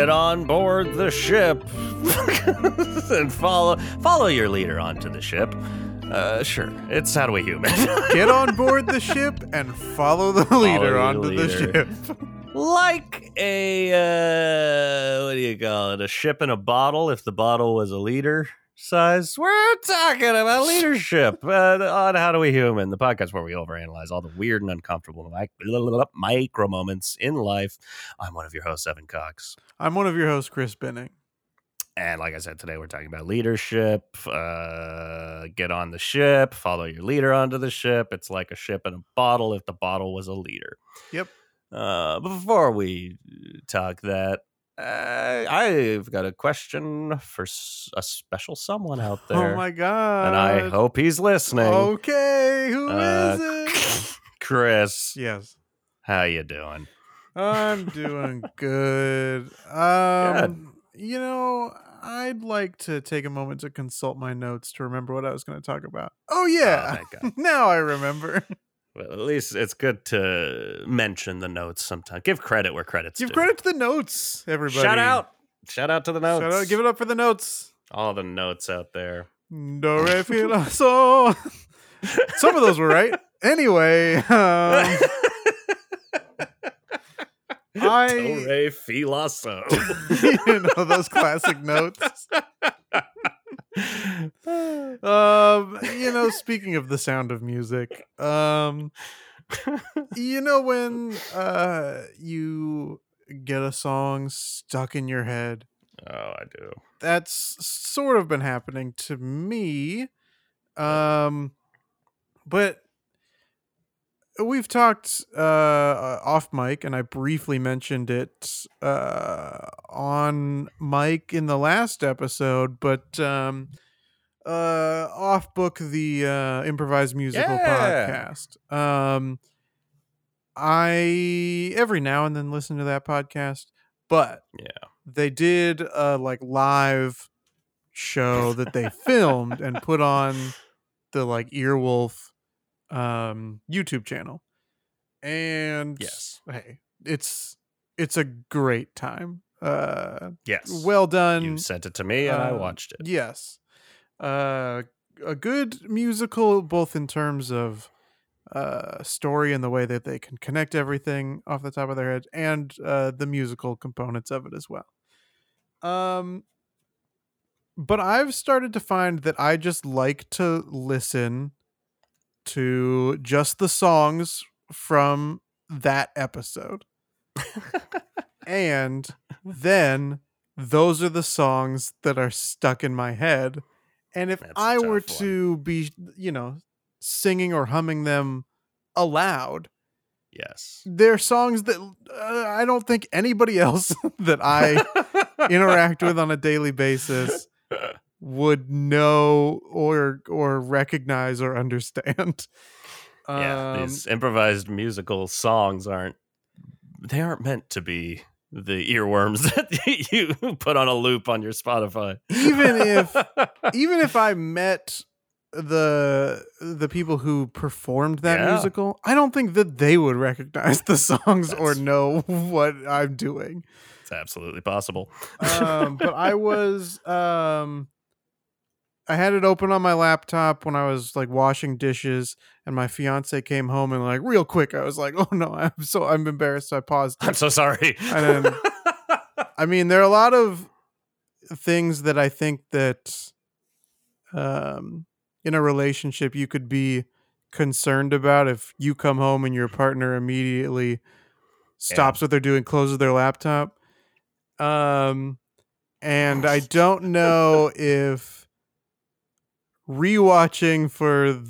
[0.00, 1.62] get on board the ship
[3.10, 5.54] and follow follow your leader onto the ship.
[6.10, 7.70] Uh, sure, it's how do we human.
[8.12, 11.86] Get on board the ship and follow the leader your onto the ship.
[12.54, 16.00] like a uh, what do you call it?
[16.00, 17.10] A ship in a bottle.
[17.10, 18.48] If the bottle was a liter
[18.80, 23.52] size, we're talking about leadership uh, on how do we human, the podcast where we
[23.52, 25.50] overanalyze all the weird and uncomfortable mic-
[26.14, 27.78] micro moments in life.
[28.18, 29.56] I'm one of your hosts, Evan Cox.
[29.78, 31.10] I'm one of your hosts, Chris Benning.
[31.96, 34.16] And like I said, today we're talking about leadership.
[34.26, 38.08] Uh, get on the ship, follow your leader onto the ship.
[38.12, 40.78] It's like a ship in a bottle if the bottle was a leader.
[41.12, 41.28] Yep.
[41.70, 43.18] Uh, before we
[43.68, 44.40] talk that,
[44.80, 47.44] uh, I've got a question for
[47.96, 49.52] a special someone out there.
[49.52, 50.28] Oh my god.
[50.28, 51.66] and I hope he's listening.
[51.66, 54.16] Okay, who is Uh, it?
[54.40, 55.56] Chris, yes.
[56.02, 56.86] how you doing?
[57.36, 59.50] I'm doing good.
[59.70, 65.14] Um, you know, I'd like to take a moment to consult my notes to remember
[65.14, 66.12] what I was going to talk about.
[66.28, 67.32] Oh yeah, thank God.
[67.36, 68.44] now I remember.
[69.08, 72.22] Well, at least it's good to mention the notes sometimes.
[72.24, 73.34] Give credit where credit's Give due.
[73.34, 74.82] credit to the notes, everybody.
[74.82, 75.30] Shout out.
[75.68, 76.42] Shout out to the notes.
[76.42, 76.68] Shout out.
[76.68, 77.72] Give it up for the notes.
[77.90, 79.28] All the notes out there.
[79.50, 81.34] Do re fi la sol.
[82.36, 83.14] Some of those were right.
[83.42, 84.24] Anyway, um,
[87.76, 89.62] I Do, re, fi, la, so.
[90.46, 92.28] you know those classic notes.
[95.02, 98.92] Um, you know, speaking of the sound of music, um,
[100.14, 103.00] you know when uh you
[103.44, 105.66] get a song stuck in your head,
[106.08, 106.70] oh, I do.
[107.00, 110.08] that's sort of been happening to me.
[110.76, 111.52] Um,
[112.46, 112.82] but
[114.44, 121.58] we've talked uh off mic and I briefly mentioned it uh on mic in the
[121.58, 123.68] last episode, but um
[124.46, 128.06] uh off book the uh improvised musical Yeah.
[128.08, 128.72] podcast.
[128.74, 129.38] Um
[130.56, 133.66] I every now and then listen to that podcast,
[134.08, 134.88] but Yeah.
[135.06, 137.28] they did a like live
[137.92, 140.52] show that they filmed and put on
[141.12, 142.30] the like Earwolf
[142.90, 144.42] um YouTube channel.
[145.22, 146.40] And Yes.
[146.50, 147.56] hey, it's
[147.98, 149.42] it's a great time.
[149.62, 150.70] Uh Yes.
[150.84, 151.44] well done.
[151.44, 153.06] you sent it to me and I uh, watched it.
[153.06, 153.58] Yes.
[154.18, 154.82] Uh
[155.24, 157.90] a good musical both in terms of
[158.52, 162.12] uh story and the way that they can connect everything off the top of their
[162.12, 164.86] head and uh the musical components of it as well.
[165.82, 166.44] Um
[167.76, 171.52] but I've started to find that I just like to listen
[172.46, 176.84] to just the songs from that episode.
[178.46, 179.08] and
[179.44, 180.20] then
[180.56, 183.62] those are the songs that are stuck in my head.
[184.14, 185.02] And if That's I were one.
[185.18, 186.56] to be, you know,
[187.00, 188.44] singing or humming them
[188.96, 189.68] aloud,
[190.32, 190.82] Yes.
[190.86, 194.84] they're songs that uh, I don't think anybody else that I
[195.50, 197.48] interact with on a daily basis
[198.20, 202.46] would know or or recognize or understand.
[203.28, 203.72] yeah.
[203.72, 206.16] Um, These improvised musical songs aren't.
[207.00, 208.22] They aren't meant to be
[208.52, 212.18] the earworms that you put on a loop on your Spotify.
[212.30, 213.16] Even if-
[213.74, 215.02] even if I met
[215.52, 218.50] the the people who performed that Yeah.
[218.52, 223.64] musical, I don't think that they would recognize the songs or know what I'm doing.
[224.02, 225.10] it's absolutely possible.
[225.40, 227.88] Um, but I was um,
[229.10, 232.86] I had it open on my laptop when I was like washing dishes, and my
[232.86, 236.26] fiance came home and like real quick, I was like, "Oh no, I'm so I'm
[236.26, 237.18] embarrassed." So I paused.
[237.20, 237.96] I'm so sorry.
[238.00, 238.54] And then-
[239.58, 240.68] I mean, there are a lot of
[241.52, 243.32] things that I think that
[244.32, 245.06] um
[245.44, 247.04] in a relationship you could be
[247.50, 251.00] concerned about if you come home and your partner immediately
[251.78, 253.78] stops what they're doing, closes their laptop.
[254.58, 255.38] Um
[256.02, 258.39] and I don't know if
[259.90, 261.40] rewatching for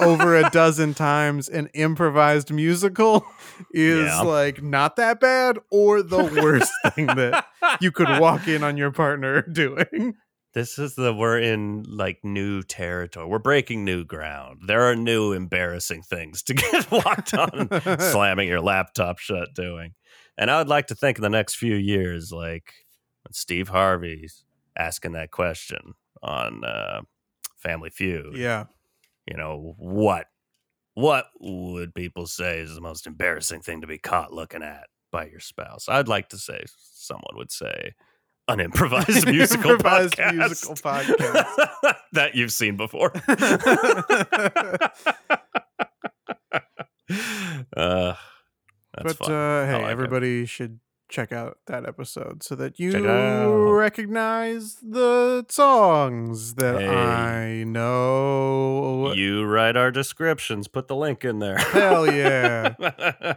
[0.00, 3.24] over a dozen times an improvised musical
[3.72, 4.20] is Yeah.
[4.22, 7.46] like not that bad or the worst thing that
[7.80, 10.14] you could walk in on your partner doing.
[10.54, 13.26] This is the we're in like new territory.
[13.26, 14.60] We're breaking new ground.
[14.66, 17.68] There are new embarrassing things to get walked on,
[18.00, 19.94] slamming your laptop shut doing.
[20.38, 22.72] And I would like to think in the next few years, like
[23.24, 24.44] when Steve Harvey's
[24.78, 27.00] asking that question on uh,
[27.64, 28.36] Family Feud.
[28.36, 28.66] Yeah.
[29.26, 30.26] You know what?
[30.94, 34.84] What would people say is the most embarrassing thing to be caught looking at?
[35.14, 35.88] by your spouse.
[35.88, 37.94] I'd like to say someone would say
[38.48, 40.36] an improvised musical Improvised podcast.
[40.36, 41.94] musical podcast.
[42.12, 43.12] that you've seen before.
[47.76, 48.14] uh,
[48.96, 49.90] that's but uh, hey, like it.
[49.90, 53.52] everybody should check out that episode so that you Check it out.
[53.70, 56.88] recognize the songs that Hey.
[56.88, 59.12] I know.
[59.14, 60.66] you write our descriptions.
[60.68, 61.58] Put the link in there.
[61.58, 62.74] Hell yeah.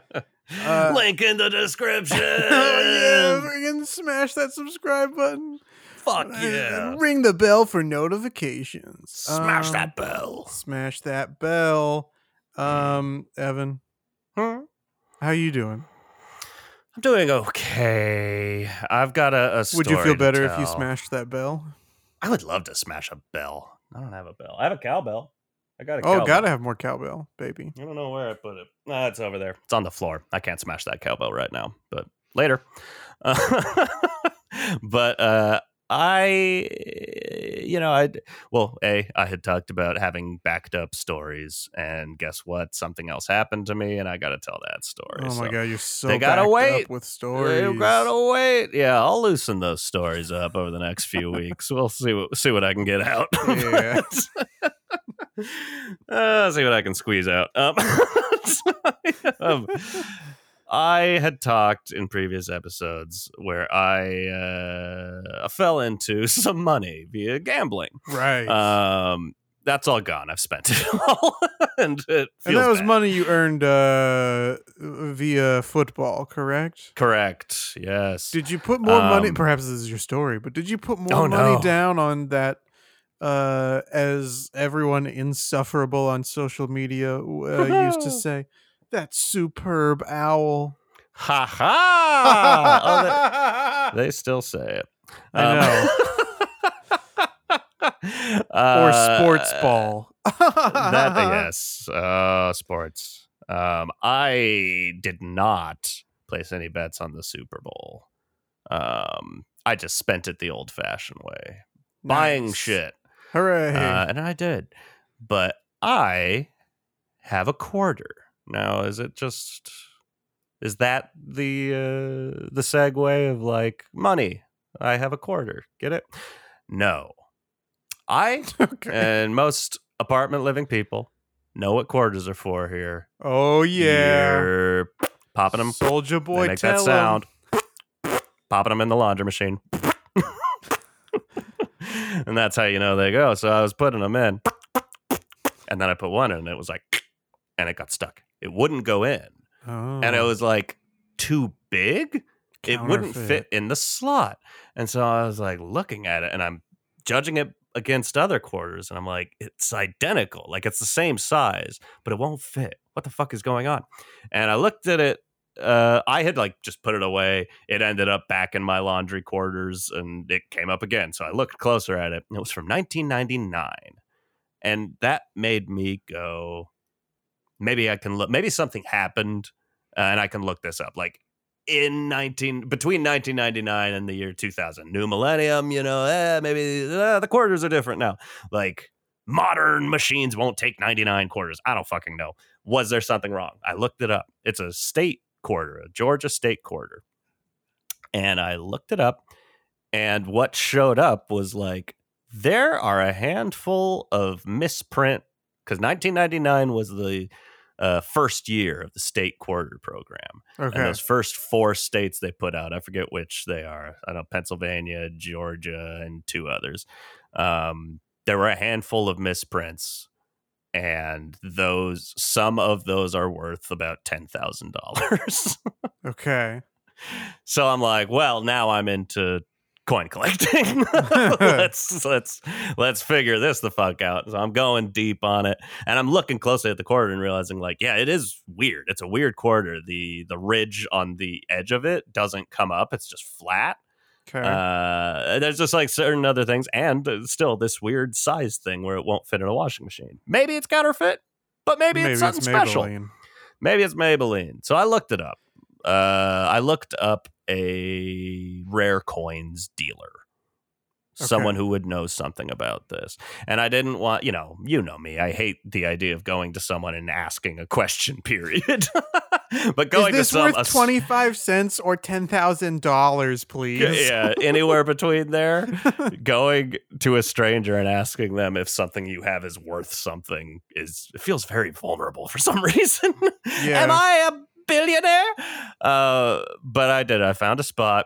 [0.63, 2.17] Uh, link in the description.
[2.19, 5.59] Hell yeah, freaking smash that subscribe button.
[5.97, 6.91] Fuck yeah.
[6.91, 9.11] and ring the bell for notifications.
[9.11, 10.47] Smash Um, that bell.
[10.47, 12.11] Smash that bell.
[12.55, 13.81] Um, Evan,
[14.37, 14.59] Hmm?
[15.19, 15.83] how you doing?
[16.97, 18.67] I'm doing okay.
[18.89, 21.63] I've got a, a Would you feel better if you smashed that bell?
[22.23, 23.77] I would love to smash a bell.
[23.93, 24.55] I don't have a bell.
[24.57, 25.31] I have a cowbell.
[25.79, 26.25] I got a Oh, cowbell.
[26.25, 27.71] gotta have more cowbell, baby.
[27.77, 28.65] I don't know where I put it.
[28.89, 29.57] Ah, it's over there.
[29.63, 30.23] It's on the floor.
[30.31, 32.63] I can't smash that cowbell right now, but later.
[33.23, 33.85] Uh,
[34.81, 36.67] but uh, I,
[37.61, 38.09] you know, I
[38.51, 42.75] well, a I had talked about having backed up stories, and guess what?
[42.75, 45.21] Something else happened to me, and I got to tell that story.
[45.23, 46.83] Oh my So god, you're so they gotta wait.
[46.85, 47.61] up with stories.
[47.61, 48.69] You gotta wait.
[48.73, 51.71] Yeah, I'll loosen those stories up over the next few weeks.
[51.71, 53.27] We'll see what see what I can get out.
[53.47, 54.01] Yeah.
[56.09, 57.49] uh, see what I can squeeze out.
[57.55, 57.75] Um,
[59.39, 59.67] um,
[60.69, 67.89] I had talked in previous episodes where I uh, fell into some money via gambling.
[68.09, 68.47] right.
[68.47, 69.33] Um,
[69.63, 70.29] that's all gone.
[70.29, 71.37] I've spent it all,
[71.77, 72.87] and it and that was bad.
[72.87, 76.93] money you earned uh, via football, correct?
[76.95, 77.77] Correct.
[77.77, 78.31] Yes.
[78.31, 79.27] Did you put more money?
[79.29, 81.61] Um, Perhaps this is your story, but did you put more Oh, money no.
[81.61, 82.59] down on that?
[83.19, 88.45] Uh, as everyone insufferable on social media uh, used to say,
[88.91, 90.77] that superb owl.
[91.13, 92.79] Ha ha!
[93.93, 94.85] Oh, they, they still say it.
[95.33, 95.87] I know.
[98.49, 100.09] or sports ball.
[100.25, 103.27] that yes, uh, sports.
[103.49, 105.93] Um, I did not
[106.27, 108.07] place any bets on the Super Bowl.
[108.69, 111.59] Um, I just spent it the old-fashioned way,
[112.03, 112.93] buying shit,
[113.31, 113.73] Hooray!
[113.73, 114.67] uh, and I did.
[115.25, 116.49] But I
[117.21, 118.09] have a quarter
[118.47, 118.81] now.
[118.81, 119.71] Is it just?
[120.61, 124.43] Is that the uh, the segue of like money?
[124.79, 125.65] I have a quarter.
[125.79, 126.03] Get it?
[126.69, 127.13] No.
[128.07, 128.91] I okay.
[128.91, 131.11] and most apartment living people
[131.55, 133.09] know what quarters are for here.
[133.21, 134.89] oh yeah, You're
[135.33, 137.25] popping them, Soldier boy, make that sound,
[138.49, 139.59] popping them in the laundry machine.
[142.25, 143.33] and that's how you know they go.
[143.33, 144.39] So I was putting them in,
[145.67, 146.96] and then I put one in, and it was like,
[147.57, 148.23] and it got stuck.
[148.41, 149.27] It wouldn't go in,
[149.67, 150.77] Oh, and it was like
[151.17, 152.23] too big.
[152.63, 154.37] It wouldn't fit in the slot.
[154.75, 156.61] And so I was like looking at it and I'm
[157.05, 160.45] judging it against other quarters and I'm like, it's identical.
[160.49, 162.75] Like it's the same size, but it won't fit.
[162.93, 163.83] What the fuck is going on?
[164.31, 165.19] And I looked at it.
[165.59, 167.47] Uh, I had like just put it away.
[167.69, 171.13] It ended up back in my laundry quarters and it came up again.
[171.13, 172.23] So I looked closer at it.
[172.29, 173.69] and It was from 1999.
[174.61, 176.69] And that made me go,
[177.59, 179.51] maybe I can look, maybe something happened
[179.97, 180.93] uh, and I can look this up.
[180.95, 181.19] Like
[181.67, 187.19] in 19 between 1999 and the year 2000 new millennium you know eh, maybe uh,
[187.19, 188.17] the quarters are different now.
[188.51, 188.89] Like
[189.25, 191.59] modern machines won't take 99 quarters.
[191.65, 192.33] I don't fucking know.
[192.63, 193.57] Was there something wrong?
[193.65, 194.27] I looked it up.
[194.45, 197.03] It's a state quarter a georgia state quarter.
[198.13, 199.25] And i looked it up
[199.93, 201.95] and what showed up was like
[202.33, 205.23] there are a handful of misprint
[205.67, 207.27] because 1999 was the
[207.77, 210.77] uh, first year of the state quarter program okay.
[210.77, 213.97] and those first four states they put out, I forget which they are.
[214.07, 216.85] I know Pennsylvania, Georgia, and two others.
[217.35, 220.07] Um, there were a handful of misprints,
[220.73, 225.57] and those some of those are worth about ten thousand dollars.
[226.05, 226.61] okay.
[227.43, 229.41] so I'm like, well, now I'm into
[229.87, 230.85] coin collecting.
[231.39, 232.41] let's let's
[232.77, 234.29] let's figure this the fuck out.
[234.29, 237.59] So I'm going deep on it, and I'm looking closely at the quarter and realizing,
[237.59, 238.85] like, yeah, it is weird.
[238.87, 239.79] It's a weird quarter.
[239.85, 243.77] the The ridge on the edge of it doesn't come up; it's just flat.
[244.29, 244.45] Okay.
[244.45, 248.97] Uh, there's just like certain other things, and uh, still this weird size thing where
[248.97, 250.19] it won't fit in a washing machine.
[250.27, 251.21] Maybe it's counterfeit,
[251.65, 252.83] but maybe, it's something special.
[253.61, 254.63] Maybe it's Maybelline.
[254.65, 255.39] So I looked it up.
[255.83, 260.11] Uh, I looked up a rare coins dealer,
[261.15, 263.17] someone who would know something about this.
[263.47, 265.17] And I didn't want, you know, you know me.
[265.17, 268.21] I hate the idea of going to someone and asking a question.
[268.23, 268.85] Period.
[269.75, 273.45] but going Is this to some worth a- twenty five cents or ten thousand dollars,
[273.45, 274.07] please?
[274.09, 275.67] yeah, anywhere between there,
[276.23, 281.09] going to a stranger and asking them if something you have is worth something is
[281.15, 283.13] it feels very vulnerable for some reason.
[283.63, 283.83] Yeah.
[283.83, 285.33] Am I a billionaire?
[285.81, 287.21] Uh, but I did.
[287.21, 288.05] I found a spot,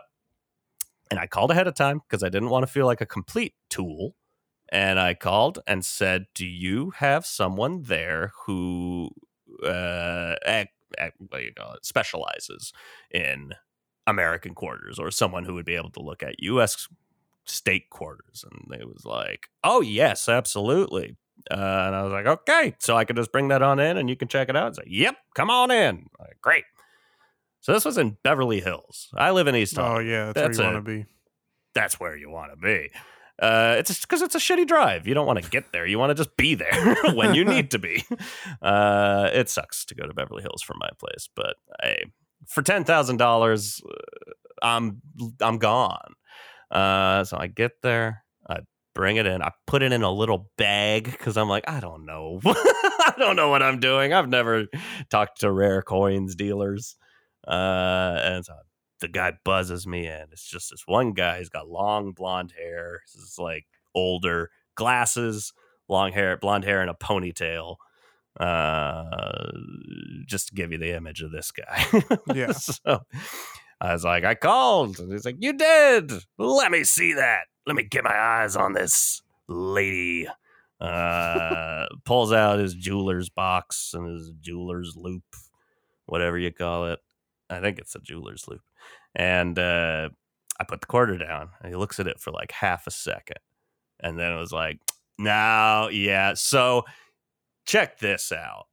[1.10, 3.54] and I called ahead of time because I didn't want to feel like a complete
[3.68, 4.14] tool.
[4.70, 9.10] And I called and said, "Do you have someone there who,
[9.62, 10.34] uh,
[11.28, 12.72] what do you call it, specializes
[13.10, 13.52] in
[14.06, 16.88] American quarters, or someone who would be able to look at U.S.
[17.44, 21.16] state quarters?" And they was like, "Oh yes, absolutely."
[21.50, 24.08] Uh, and I was like, "Okay, so I can just bring that on in, and
[24.08, 26.64] you can check it out." It's like, "Yep, come on in." Like, Great.
[27.60, 29.08] So this was in Beverly Hills.
[29.16, 31.06] I live in East Oh yeah, that's, That's where you want to be.
[31.74, 32.90] that's where you want to be.
[33.40, 35.06] Uh, it's because it's a shitty drive.
[35.06, 35.86] You don't want to get there.
[35.86, 38.04] You want to just be there when you need to be.
[38.60, 42.04] Uh, it sucks to go to Beverly Hills from my place, but hey,
[42.46, 43.80] for ten thousand dollars,
[44.62, 45.00] I'm
[45.40, 46.14] I'm gone.
[46.70, 48.21] Uh, so I get there,
[48.94, 52.04] bring it in, I put it in a little bag because I'm like, I don't
[52.04, 54.12] know, I don't know what I'm doing.
[54.12, 54.66] I've never
[55.10, 56.96] talked to rare coins dealers,
[57.46, 58.54] uh, and so
[59.00, 60.26] the guy buzzes me in.
[60.30, 61.38] It's just this one guy.
[61.38, 63.00] He's got long blonde hair.
[63.12, 65.52] He's like older, glasses,
[65.88, 67.76] long hair, blonde hair, and a ponytail.
[68.40, 69.50] Uh,
[70.26, 71.84] just to give you the image of this guy.
[72.34, 72.52] Yeah.
[72.52, 73.00] so
[73.80, 74.98] I was like, I called.
[75.00, 76.12] And he's like, You did.
[76.38, 77.42] Let me see that.
[77.66, 80.26] Let me get my eyes on this lady.
[80.80, 85.36] Uh, pulls out his jeweler's box and his jeweler's loupe,
[86.06, 86.98] whatever you call it.
[87.48, 88.62] I think it's a jeweler's loupe.
[89.14, 90.08] And uh,
[90.58, 93.38] I put the quarter down and he looks at it for like half a second.
[94.00, 94.80] And then it was like,
[95.18, 96.34] no, yeah.
[96.34, 96.84] So
[97.64, 98.66] check this out.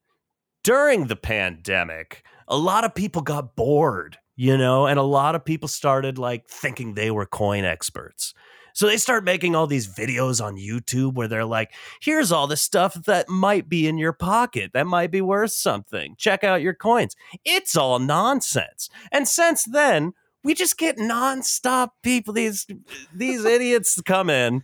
[0.63, 5.45] During the pandemic, a lot of people got bored, you know, and a lot of
[5.45, 8.33] people started like thinking they were coin experts.
[8.73, 11.71] So they start making all these videos on YouTube where they're like,
[12.01, 16.15] here's all the stuff that might be in your pocket that might be worth something.
[16.17, 17.15] Check out your coins.
[17.45, 18.89] It's all nonsense.
[19.11, 22.65] And since then, we just get nonstop people, these
[23.13, 24.63] these idiots come in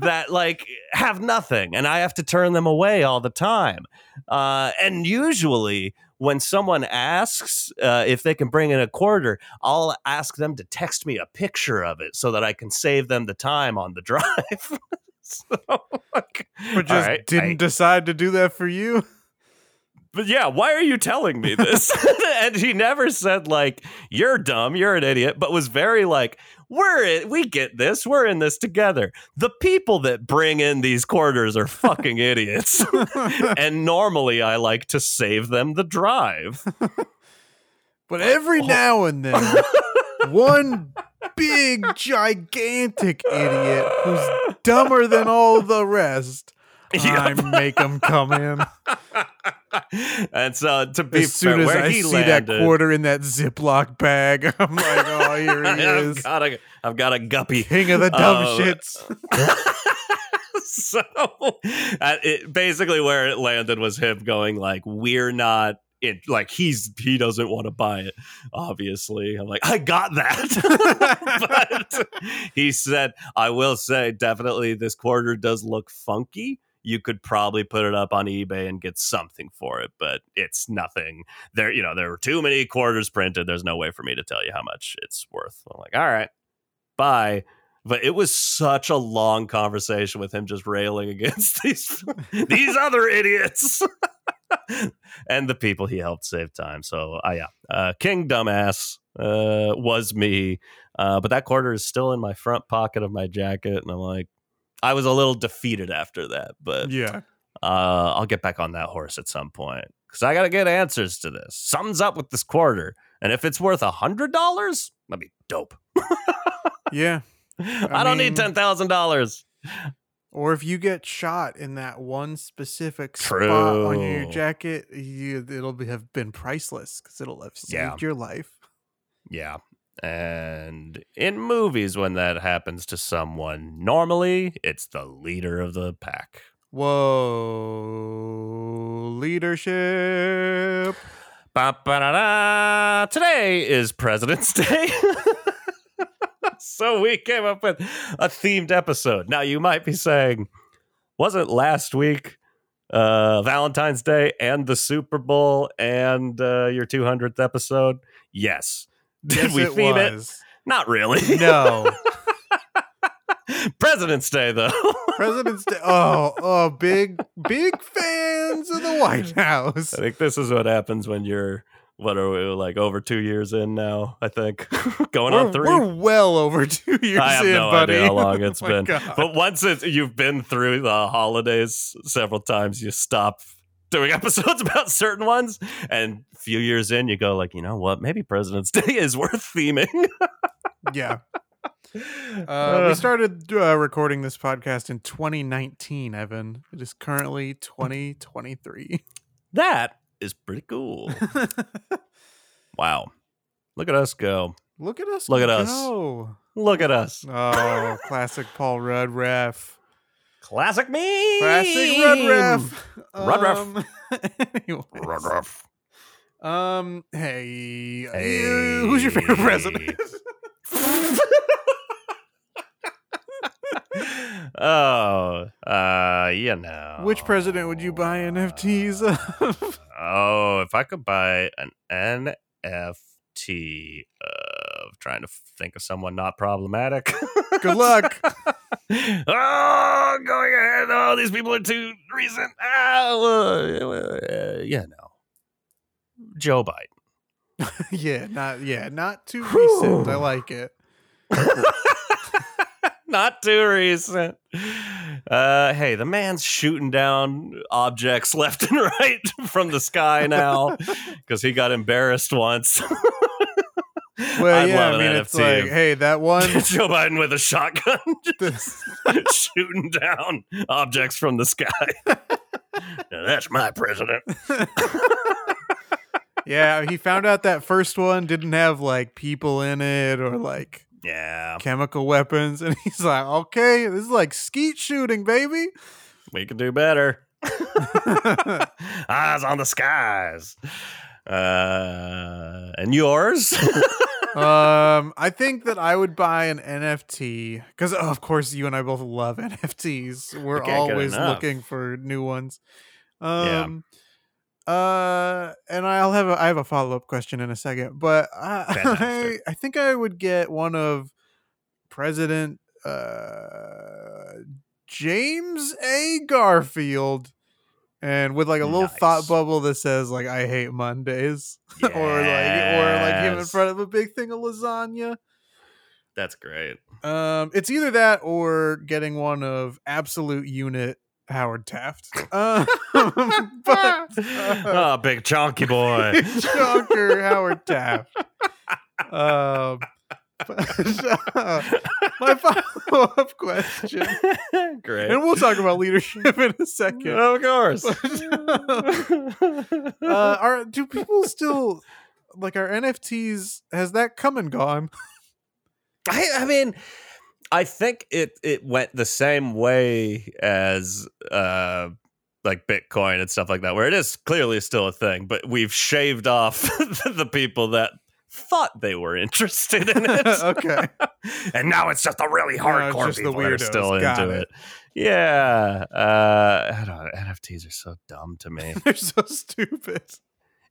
[0.00, 3.84] that like have nothing, and I have to turn them away all the time.
[4.28, 9.94] Uh, and usually, when someone asks uh, if they can bring in a quarter, I'll
[10.06, 13.26] ask them to text me a picture of it so that I can save them
[13.26, 14.78] the time on the drive.
[15.22, 15.44] so,
[16.14, 19.04] like, But just right, didn't I- decide to do that for you.
[20.12, 21.90] but yeah, why are you telling me this?
[22.42, 27.26] and he never said like you're dumb, you're an idiot, but was very like we're
[27.26, 29.12] we get this, we're in this together.
[29.36, 32.84] The people that bring in these quarters are fucking idiots.
[33.56, 36.64] and normally I like to save them the drive.
[38.06, 38.66] But every Oh.
[38.66, 39.42] now and then,
[40.28, 40.92] one
[41.36, 46.52] big, gigantic idiot who's dumber than all the rest,
[46.92, 48.60] I make them come in.
[50.32, 53.02] And so to be As soon fair, as where I see landed, that quarter in
[53.02, 56.22] that Ziploc bag, I'm like, oh, here he I've is.
[56.22, 57.62] got a I've got a guppy.
[57.64, 58.96] King of the dumb Uh, shits.
[60.64, 61.00] so
[62.00, 66.92] uh, it, basically where it landed was him going like we're not it like he's
[66.98, 68.14] he doesn't want to buy it
[68.52, 72.08] obviously i'm like i got that but
[72.54, 77.84] he said i will say definitely this quarter does look funky you could probably put
[77.84, 81.24] it up on ebay and get something for it but it's nothing.
[81.54, 83.46] There you know there were too many quarters printed.
[83.46, 85.62] There's no way for me to tell you how much it's worth.
[85.72, 86.28] I'm like all right
[86.96, 87.44] bye.
[87.86, 93.08] But it was such a long conversation with him just railing against these these other
[93.08, 93.82] idiots.
[95.28, 96.84] And the people he helped save time.
[96.84, 100.60] So, uh, yeah, uh, King Dumbass uh, was me,
[100.96, 103.98] uh, but that quarter is still in my front pocket of my jacket, and I'm
[103.98, 104.28] like,
[104.84, 107.20] I was a little defeated after that, but Yeah.
[107.62, 110.68] uh, I'll get back on that horse at some point because I got to get
[110.68, 111.56] answers to this.
[111.56, 115.74] Something's up with this quarter, and if it's worth a hundred dollars, that'd be dope.
[116.92, 117.22] Yeah.
[117.58, 119.44] I, don't mean- need ten thousand dollars.
[120.30, 125.72] Or if you get shot in that one specific spot on your jacket, you, it'll
[125.72, 127.96] be, have been priceless because it'll have saved Yeah.
[128.00, 128.50] your life.
[129.30, 129.58] Yeah.
[130.02, 136.42] And in movies, when that happens to someone, normally it's the leader of the pack.
[136.70, 137.94] Whoa,
[139.18, 140.96] leadership.
[141.54, 143.06] Ba-ba-da-da.
[143.06, 144.88] Today is President's Day.
[146.58, 147.80] so we came up with
[148.18, 149.28] a themed episode.
[149.28, 150.48] Now, you might be saying,
[151.16, 152.38] wasn't last week
[152.90, 157.98] uh, Valentine's Day and the Super Bowl and uh, your 200th episode?
[158.32, 158.88] Yes.
[159.26, 160.12] Did Yes, we it theme it?
[160.14, 160.38] was.
[160.66, 161.36] Not really.
[161.38, 161.90] No.
[163.78, 164.70] President's Day, though.
[165.16, 165.76] President's Day.
[165.84, 169.94] Oh, oh, big, big fans of the White House.
[169.94, 171.64] I think this is what happens when you're,
[171.96, 174.16] what are we, like over two years in now?
[174.22, 174.66] I think.
[175.12, 177.94] Going We're, on 3 we're well over two years I have in, no buddy.
[177.94, 178.84] idea how long oh it's Oh been.
[178.84, 179.12] God.
[179.16, 183.40] But once it, you've been through the holidays several times, you stop
[183.94, 185.58] doing episodes about certain ones.
[185.88, 188.02] And a few years in, you go like, you know what?
[188.02, 190.08] Maybe President's Day is worth theming.
[190.92, 191.18] yeah.
[192.48, 196.64] Uh, we started uh, recording this podcast in 2019, Evan.
[196.72, 199.04] It is currently 2023.
[199.52, 201.12] that is pretty cool.
[202.76, 203.06] wow.
[203.76, 204.56] Look at us go.
[204.80, 205.28] Look at us.
[205.28, 205.68] Look at us.
[205.68, 206.36] go.
[206.56, 207.24] Look at us.
[207.28, 209.78] Oh, classic Paul Rudd ref.
[210.44, 211.38] Classic me.
[211.38, 212.04] Classic.
[212.04, 212.86] Rudd ref.
[213.14, 213.82] Um,
[215.02, 215.66] ref.
[216.42, 218.18] Um, hey, uh,
[218.86, 219.98] who's your favorite president?
[224.60, 226.98] oh, uh, you know.
[227.04, 229.80] Which president would you buy NFTs of?
[229.98, 232.34] Oh, if I could buy an NFT
[234.20, 234.53] of
[235.04, 237.12] trying to think of someone not problematic.
[237.60, 238.18] Good luck.
[238.24, 240.88] oh, going ahead.
[240.88, 242.50] Oh, these people are too recent.
[242.58, 245.12] Ah, uh, uh, yeah, no.
[246.38, 247.68] Joe Biden.
[247.92, 250.08] yeah, not yeah, not too recent.
[250.08, 250.72] I like it.
[253.06, 254.36] Not too recent.
[255.30, 260.76] Uh, hey, the man's shooting down objects left and right from the sky now
[261.18, 262.82] because he got embarrassed once.
[264.40, 266.42] Well, I'd yeah, I mean, it's NFT like, hey, that one.
[266.64, 267.98] Joe Biden with a shotgun
[268.38, 268.82] this-
[269.32, 271.68] shooting down objects from the sky.
[273.10, 274.22] That's my president.
[276.46, 280.86] yeah, he found out that first one didn't have like people in it or like
[281.04, 285.66] Yeah, chemical weapons, and he's like, okay, this is like skeet shooting, baby.
[286.32, 287.20] we can do better.
[289.08, 290.56] Eyes on the skies.
[291.26, 293.54] Uh, and yours?
[294.36, 298.82] Um, I think that I would buy an NFT because, of course, you and I
[298.82, 300.42] both love NFTs.
[300.42, 302.60] We're always looking for new ones.
[303.20, 303.84] Um,
[304.66, 308.28] uh, and I'll have a I have a follow up question in a second, but
[308.34, 311.10] I, I I think I would get one of
[311.90, 314.32] President uh
[314.86, 316.20] James A.
[316.26, 317.32] Garfield.
[318.04, 321.94] And with like a little thought bubble that says like I hate Mondays or like
[321.94, 325.16] or like him in front of a big thing of lasagna.
[326.14, 326.76] That's great.
[327.02, 332.10] Um, it's either that or getting one of absolute unit Howard Taft.
[332.30, 332.66] Um,
[333.64, 336.12] but oh, big chunky boy.
[336.14, 338.14] Chunker Howard Taft.
[338.16, 339.76] Um, uh,
[340.48, 344.04] my follow up question,
[344.82, 345.10] great.
[345.10, 347.08] and we'll talk about leadership in a second.
[347.08, 347.84] of course.
[350.02, 350.02] Uh,
[350.40, 351.82] are do people still
[352.36, 353.62] like our NFTs?
[353.70, 354.90] Has that come and gone?
[356.08, 356.74] I, I mean,
[357.52, 361.90] I think it it went the same way as uh
[362.42, 365.72] like Bitcoin and stuff like that, where it is clearly still a thing, but we've
[365.72, 366.62] shaved off
[367.06, 367.92] the people that
[368.34, 370.26] thought they were interested in it.
[370.42, 370.88] okay.
[371.54, 374.34] and now it's just the really hardcore just the people that are still Got into
[374.34, 374.42] it.
[374.42, 374.48] it.
[374.94, 375.84] Yeah.
[375.94, 377.10] Uh I don't know.
[377.16, 378.74] NFTs are so dumb to me.
[378.84, 380.02] They're so stupid.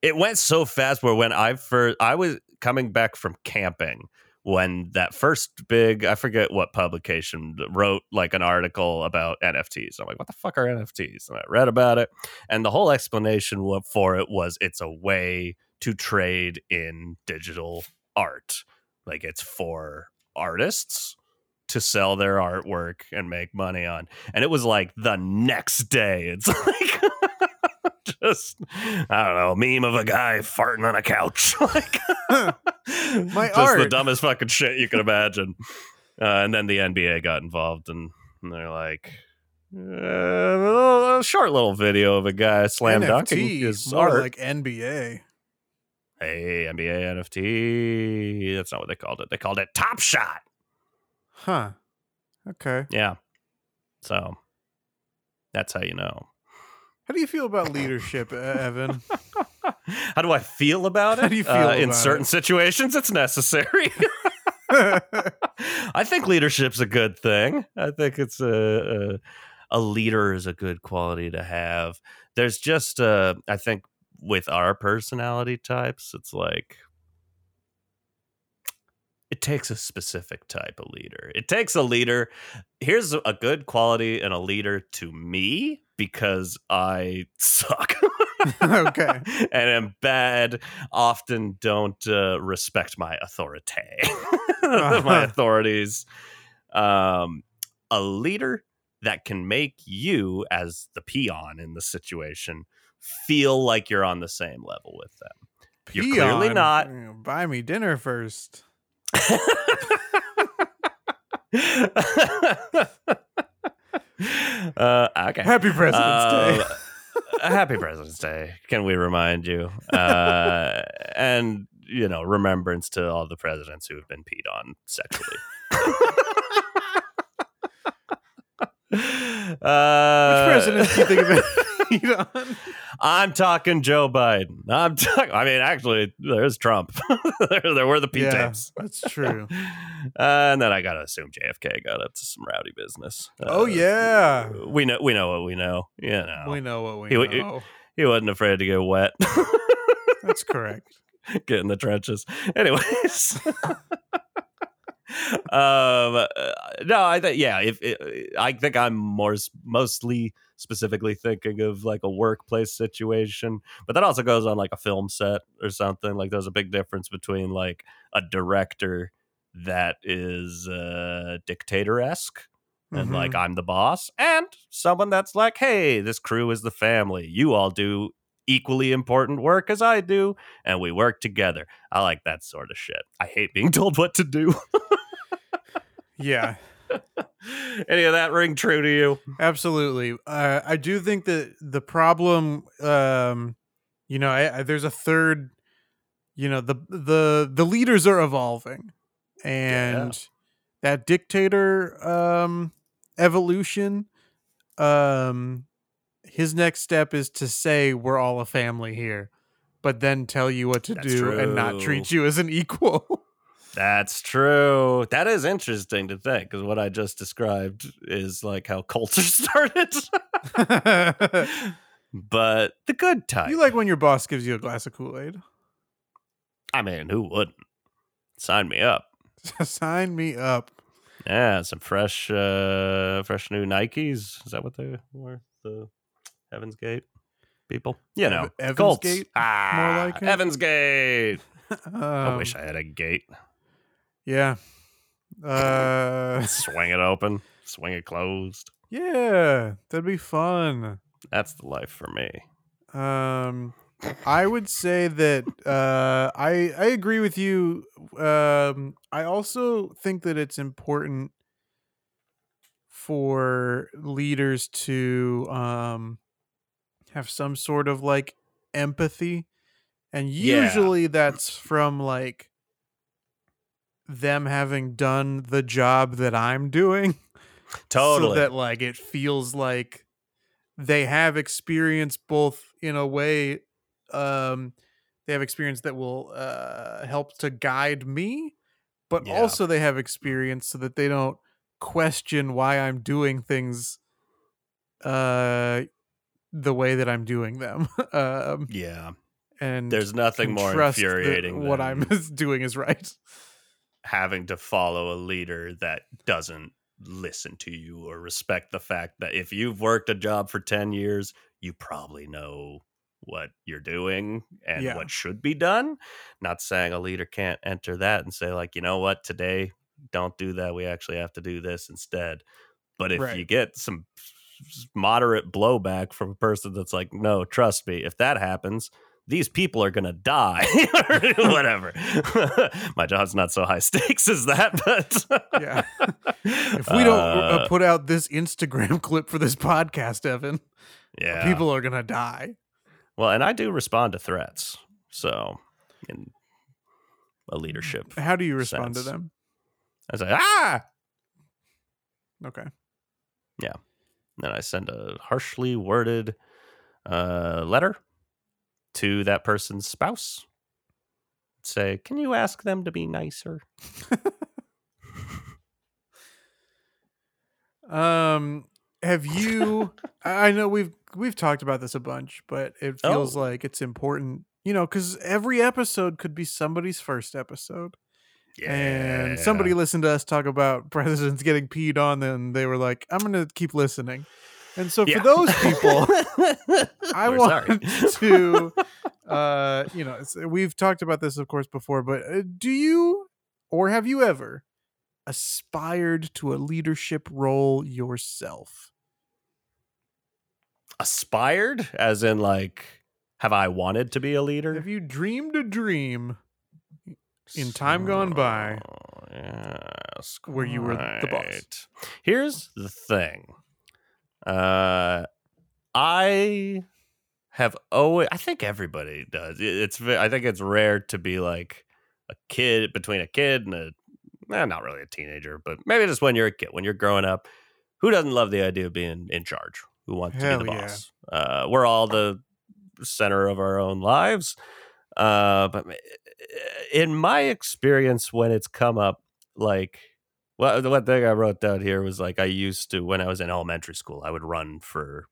[0.02, 4.10] it went so fast where when I first I was coming back from camping
[4.46, 10.00] when that first big I forget what publication wrote like an article about NFTs.
[10.00, 11.30] I'm like, what the fuck are NFTs?
[11.30, 12.10] And I read about it,
[12.50, 13.60] and the whole explanation
[13.94, 17.84] for it was it's a way to trade in digital
[18.16, 18.64] art.
[19.06, 21.18] Like it's for artists
[21.68, 24.08] to sell their artwork and make money on.
[24.34, 26.28] And it was like the next day.
[26.30, 27.02] It's like
[28.24, 28.56] just
[29.10, 31.54] I don't know, meme of a guy farting on a couch.
[31.60, 32.00] like
[33.34, 35.56] My just the dumbest fucking shit you can imagine.
[36.22, 39.12] Uh, and then the NBA got involved and, and they're like
[39.76, 44.22] uh, a, short little video of a guy slam dunking NFT, his more art.
[44.22, 45.22] like NBA.
[46.24, 48.56] Hey, NBA NFT.
[48.56, 49.30] That's not what they called it.
[49.30, 50.42] They called it Top Shot.
[51.32, 51.72] Huh.
[52.50, 52.86] Okay.
[52.90, 53.16] Yeah.
[54.02, 54.36] So
[55.54, 56.28] that's how you know.
[57.06, 59.02] How do you feel about leadership, Evan?
[60.16, 61.22] How do I feel about it?
[61.22, 62.28] How do you feel Uh, in certain it?
[62.28, 63.92] situations, it's necessary.
[64.70, 67.66] I think leadership's a good thing.
[67.76, 69.20] I think it's a,
[69.72, 72.00] a a leader is a good quality to have.
[72.36, 73.84] There's just uh I think
[74.24, 76.78] with our personality types, it's like
[79.30, 81.32] it takes a specific type of leader.
[81.36, 82.30] It takes a leader.
[82.80, 87.96] Here's a good quality in a leader to me because I suck.
[88.62, 89.22] Okay.
[89.52, 93.64] and am bad, often don't uh, respect my authority,
[94.62, 96.06] my authorities.
[96.74, 97.44] Um,
[97.90, 98.64] a leader
[99.02, 102.66] that can make you, as the peon in the situation,
[103.28, 105.48] feel like you're on the same level with them.
[105.92, 106.88] You're clearly not.
[107.24, 108.64] Buy me dinner first.
[114.78, 115.44] uh, okay.
[115.44, 116.62] Happy President's Day.
[116.62, 116.66] Uh,
[117.42, 118.56] happy President's Day.
[118.68, 119.70] Can we remind you?
[119.92, 120.82] Uh,
[121.16, 125.38] and, you know, remembrance to all the presidents who have been peed on sexually.
[129.62, 131.63] uh, Which president do you think of it?
[132.16, 132.56] on?
[133.00, 134.60] I'm talking Joe Biden.
[134.70, 135.32] I'm talking.
[135.34, 136.92] I mean, actually, there's Trump.
[137.50, 138.72] there, there were the P yeah, tapes.
[138.78, 139.48] that's true.
[140.20, 143.30] Uh, and then I gotta assume JFK got up to some rowdy business.
[143.42, 145.88] oh Uh, yeah, we know we know what we know.
[145.98, 147.62] You know, we know what we He- he- know.
[147.96, 149.12] he wasn't afraid to get wet,
[150.22, 150.88] That's correct.
[151.46, 152.26] get in the trenches.
[152.56, 153.40] Anyways,
[155.34, 156.26] um, uh,
[156.86, 157.60] no, I think yeah.
[157.62, 157.80] If
[158.38, 164.24] I think I'm more mostly specifically thinking of like a workplace situation, but that also
[164.24, 166.16] goes on like a film set or something.
[166.16, 169.12] Like there's a big difference between like a director
[169.66, 172.42] that is uh, dictator esque
[172.92, 173.14] and Mhm.
[173.14, 177.28] like I'm the boss, and someone that's like, hey, this crew is the family.
[177.28, 178.12] You all do
[178.46, 181.66] equally important work as I do, and we work together.
[181.92, 183.04] I like that sort of shit.
[183.20, 184.54] I hate being told what to do.
[186.18, 186.56] Yeah,
[187.90, 189.20] Any of that ring true to you?
[189.40, 190.18] absolutely.
[190.26, 193.56] Uh, I do think that the problem, um,
[194.08, 195.50] you know, I, I, there's a third.
[196.36, 198.92] You know, the the the leaders are evolving,
[199.44, 200.18] and
[200.82, 202.72] that dictator um,
[203.18, 204.08] evolution.
[204.80, 205.66] Um,
[206.24, 209.30] his next step is to say we're all a family here,
[209.84, 213.22] but then tell you what to That's do and not treat you as an equal.
[213.76, 215.06] That's true.
[215.10, 219.94] That is interesting to think because what I just described is like how culture started.
[222.14, 223.50] but the good type.
[223.50, 225.42] you like when your boss gives you a glass of Kool Aid?
[226.74, 227.56] I mean, who wouldn't?
[228.38, 229.06] Sign me up.
[229.64, 230.72] Sign me up.
[231.26, 234.46] Yeah, some fresh, uh, fresh new Nikes.
[234.46, 235.42] Is that what they were?
[235.64, 235.88] The
[236.52, 237.04] Heaven's Gate
[237.70, 237.98] people.
[238.16, 239.08] You know, Ev- Colts.
[239.08, 240.26] Evansgate, Ah, like it?
[240.26, 241.40] Heaven's Gate.
[241.94, 243.24] I Um, wish I had a gate.
[244.26, 244.56] Yeah.
[245.44, 248.72] Uh, Swing it open, swing it closed.
[248.90, 251.00] yeah, that'd be fun.
[251.32, 252.30] That's the life for me.
[252.94, 253.74] Um,
[254.26, 257.86] I would say that uh, I I agree with you.
[258.18, 261.32] Um, I also think that it's important
[262.88, 266.20] for leaders to um,
[267.14, 268.36] have some sort of like
[268.74, 269.48] empathy,
[270.14, 270.62] and Yeah.
[270.62, 272.52] usually that's from like
[274.08, 277.16] them having done the job that I'm doing
[277.90, 278.32] Totally.
[278.32, 280.06] so that like it feels like
[280.78, 283.60] they have experience both in a way
[284.12, 284.74] um
[285.26, 288.56] they have experience that will uh help to guide me
[289.10, 289.34] but Yeah.
[289.34, 291.38] also they have experience so that they don't
[291.80, 294.00] question why I'm doing things
[295.04, 295.84] uh
[296.52, 299.12] the way that I'm doing them um yeah.
[299.60, 302.02] and There's nothing more infuriating what I'm
[302.34, 303.12] doing is right
[304.04, 309.34] having to follow a leader that doesn't listen to you or respect the fact that
[309.34, 312.80] if you've worked a job for 10 years, you probably know
[313.22, 314.96] what you're doing and Yeah.
[314.96, 315.98] what should be done.
[316.42, 319.72] Not saying a leader can't enter that and say, like, you know what, today,
[320.12, 320.76] don't do that.
[320.76, 322.44] We actually have to do this instead.
[322.98, 324.06] But if you get some
[324.94, 328.92] moderate blowback from a person that's like, no, trust me, if that happens,
[329.28, 330.66] these people are gonna die
[331.10, 331.20] or
[331.52, 331.94] whatever.
[332.98, 335.26] My job's not so high stakes as that, but
[335.62, 335.84] Yeah.
[336.44, 340.60] if we don't uh, Uh, put out this Instagram clip for this podcast, Evan,
[341.20, 342.56] yeah, people are gonna die.
[343.18, 344.78] Well, and I do respond to threats,
[345.10, 345.60] so
[346.10, 346.32] in
[347.50, 349.06] a leadership, How do you respond sense.
[349.06, 349.32] to them?
[350.12, 350.84] I say ah,
[352.46, 352.66] Okay.
[353.62, 353.74] Yeah.
[354.40, 356.36] Then I send a harshly worded
[357.10, 357.96] uh, letter
[358.96, 360.46] to that person's spouse.
[361.62, 363.62] Say, can you ask them to be nicer?
[367.90, 368.66] Um,
[369.02, 369.92] have you?
[370.26, 373.42] I know we've we've talked about this a bunch, but it feels Oh.
[373.42, 377.96] like it's important, you know, because every episode could be somebody's first episode.
[378.58, 378.72] Yeah.
[378.74, 383.06] And somebody listened to us talk about presidents getting peed on, and they were like,
[383.10, 384.26] "I'm gonna keep listening."
[384.78, 385.18] And so Yeah.
[385.20, 386.08] for those people,
[387.14, 387.84] I We're want
[388.14, 388.74] to,
[389.28, 393.28] uh, you know, we've talked about this, of course, before, but uh, do you
[393.70, 394.64] or have you ever
[395.28, 398.92] aspired to a leadership role yourself?
[401.00, 402.86] aspired, as in like,
[403.40, 404.76] have I wanted to be a leader?
[404.76, 406.38] Have you dreamed a dream
[407.56, 408.80] in time gone by
[409.32, 411.88] yes, where you were the boss?
[412.22, 413.54] Here's the thing.
[414.46, 415.26] Uh,
[415.94, 416.84] I
[417.50, 418.28] have always.
[418.32, 419.58] I think everybody does.
[419.60, 420.02] It's.
[420.02, 421.86] I think it's rare to be like
[422.30, 423.92] a kid between a kid and a.
[424.52, 427.26] Eh, not really a teenager, but maybe just when you're a kid, when you're growing
[427.26, 427.48] up.
[428.02, 429.82] Who doesn't love the idea of being in charge?
[430.08, 430.82] Who wants to be the yeah.
[430.82, 431.12] boss?
[431.32, 432.40] Uh, we're all the
[433.02, 434.58] center of our own lives.
[435.16, 435.86] Uh, but
[436.94, 439.22] in my experience, when it's come up,
[439.56, 440.00] like,
[440.58, 443.28] well, the one thing I wrote down here was like, I used to, when I
[443.28, 445.26] was in elementary school, I would run for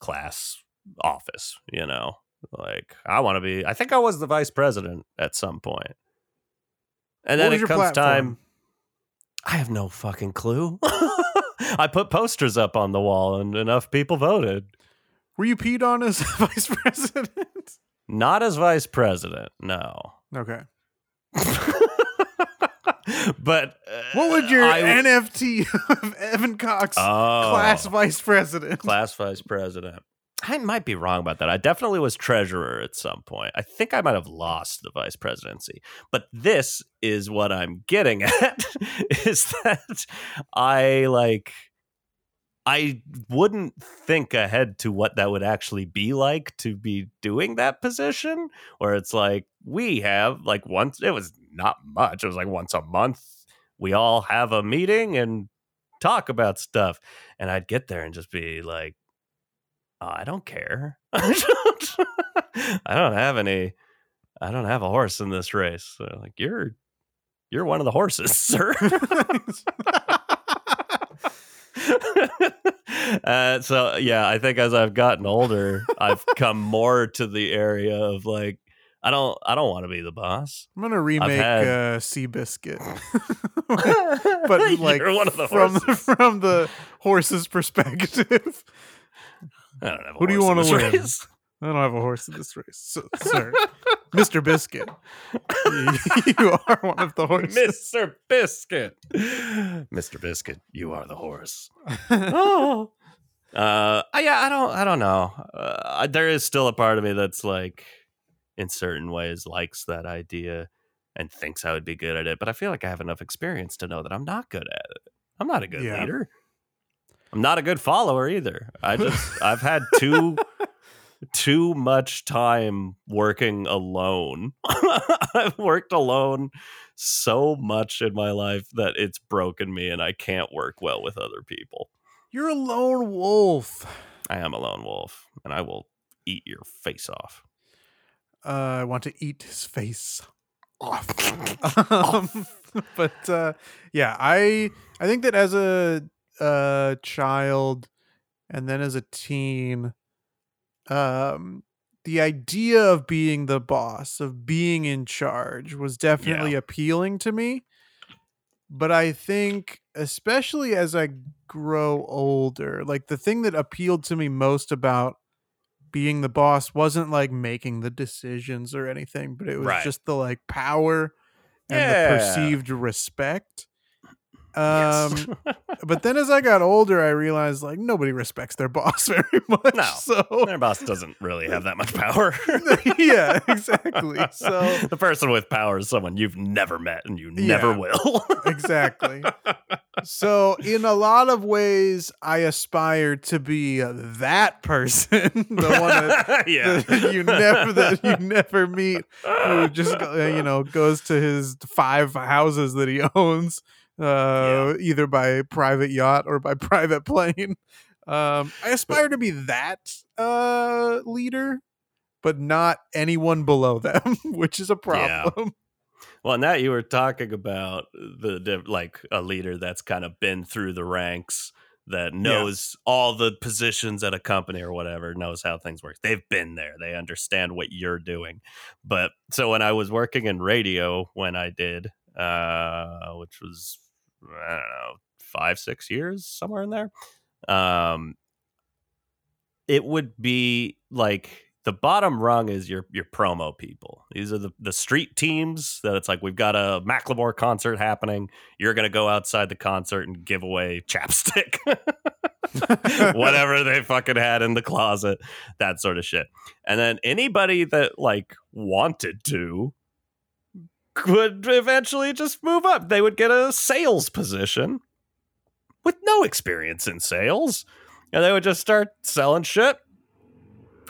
[0.00, 0.62] class
[1.00, 2.14] office, you know,
[2.52, 5.94] like, I want to be, I think I was the vice president at some point.
[7.24, 7.94] And then it comes platform?
[7.94, 8.38] time,
[9.44, 10.78] I have no fucking clue.
[10.82, 14.66] I put posters up on the wall and enough people voted.
[15.36, 17.78] Were you peed on as vice president?
[18.08, 20.14] Not as vice president, no.
[20.34, 20.60] okay.
[23.38, 25.66] but uh, What would your I- NFT
[26.02, 28.80] of Evan Cox oh, class vice president?
[28.80, 30.02] class vice president?
[30.42, 31.48] I might be wrong about that.
[31.48, 33.52] I definitely was treasurer at some point.
[33.54, 35.80] I think I might have lost the vice presidency.
[36.12, 38.64] But this is what I'm getting at
[39.24, 40.06] is that
[40.54, 41.52] I like
[42.66, 47.80] I wouldn't think ahead to what that would actually be like to be doing that
[47.80, 52.46] position where it's like we have like once it was not much it was like
[52.46, 53.22] once a month
[53.78, 55.48] we all have a meeting and
[56.00, 57.00] talk about stuff
[57.38, 58.94] and I'd get there and just be like
[60.00, 60.98] oh, I don't care.
[61.12, 63.72] I don't, have any
[64.40, 66.76] I don't have a horse in this race so like you're
[67.50, 68.74] you're one of the horses sir.
[73.22, 77.96] Uh, so yeah, I think as I've gotten older, I've come more to the area
[77.96, 78.58] of like,
[79.06, 80.66] I don't, I don't want to be the boss.
[80.76, 82.80] I'm gonna remake had- uh, Seabiscuit,
[84.48, 86.02] but like You're one of the from horses.
[86.02, 88.64] from the horse's perspective.
[89.80, 90.92] I don't have a Who do you wanna win?
[90.92, 91.24] race.
[91.62, 93.52] I don't have a horse in this race, so, sir,
[94.12, 94.88] Mister Biscuit.
[96.38, 97.56] you are one of the horses.
[97.94, 98.14] Mr.
[98.28, 100.20] Biscuit, Mr.
[100.20, 101.70] Biscuit, you are the horse.
[102.10, 102.90] oh.
[103.54, 105.32] Uh, yeah, I don't, I don't know.
[105.54, 107.86] Uh, there is still a part of me that's like,
[108.56, 110.68] in certain ways, likes that idea
[111.14, 112.38] and thinks I would be good at it.
[112.38, 114.86] But I feel like I have enough experience to know that I'm not good at
[114.90, 115.12] it.
[115.40, 116.00] I'm not a good Yeah.
[116.00, 116.28] leader.
[117.32, 118.70] I'm not a good follower either.
[118.82, 120.36] I just, I've had too,
[121.32, 124.52] too much time working alone.
[125.34, 126.50] I've worked alone
[126.94, 131.18] so much in my life that it's broken me and I can't work well with
[131.18, 131.90] other people.
[132.30, 133.86] You're a lone wolf.
[134.30, 135.88] I am a lone wolf and I will
[136.24, 137.42] eat your face off.
[138.46, 140.22] Uh, I want to eat his face
[140.80, 141.10] off.
[141.90, 142.46] um,
[142.96, 143.54] but uh,
[143.92, 146.04] yeah, I I think that as a
[146.38, 147.88] uh, child
[148.48, 149.94] and then as a teen,
[150.88, 151.64] um,
[152.04, 157.64] the idea of being the boss, of being in charge, was definitely appealing to me.
[158.70, 161.08] But I think, especially as I
[161.48, 165.16] grow older, like the thing that appealed to me most about
[165.96, 169.82] being the boss wasn't like making the decisions or anything, but it was Right.
[169.82, 171.14] just the like power
[171.70, 172.10] and Yeah.
[172.12, 173.66] the perceived respect.
[174.56, 175.26] Yes.
[175.28, 175.36] Um,
[175.84, 179.74] but then as I got older, I realized like nobody respects their boss very much.
[179.74, 179.82] No.
[179.98, 182.34] So Their boss doesn't really have that much power.
[182.98, 184.18] yeah, exactly.
[184.32, 187.76] So the person with power is someone you've never met and you never Yeah.
[187.78, 188.24] will.
[188.46, 189.22] exactly.
[190.04, 196.44] So in a lot of ways, I aspire to be that person, the one that,
[196.46, 196.80] yeah.
[196.80, 202.12] that you never that you never meet, who just you know goes to his five
[202.14, 203.62] houses that he owns,
[203.98, 207.56] uh, either by private yacht or by private plane.
[208.06, 209.80] Um, I aspire to be that
[210.18, 211.60] uh, leader,
[212.22, 215.24] but not anyone below them, which is a Yeah.
[215.24, 215.52] problem.
[216.24, 220.44] Well, and that you were talking about the like a leader that's kind of been
[220.44, 221.52] through the ranks
[221.86, 225.96] that knows all the positions at a company or whatever, knows how things work.
[226.02, 226.74] They've been there.
[226.80, 228.40] They understand what you're doing.
[228.84, 233.78] But so when I was working in radio when I did, uh, which was
[234.30, 236.90] I don't know, five, six years, somewhere in there.
[237.48, 238.14] Um
[239.68, 244.04] it would be like the bottom rung is your your promo people.
[244.12, 248.30] These are the, the street teams that it's like we've got a Macklemore concert happening.
[248.58, 251.58] You're gonna go outside the concert and give away chapstick.
[253.14, 255.18] Whatever they fucking had in the closet,
[255.58, 256.28] that sort of shit.
[256.66, 259.74] And then anybody that like wanted to
[260.96, 262.88] could eventually just move up.
[262.88, 264.80] They would get a sales position
[265.84, 267.64] with no experience in sales.
[268.12, 269.78] And they would just start selling shit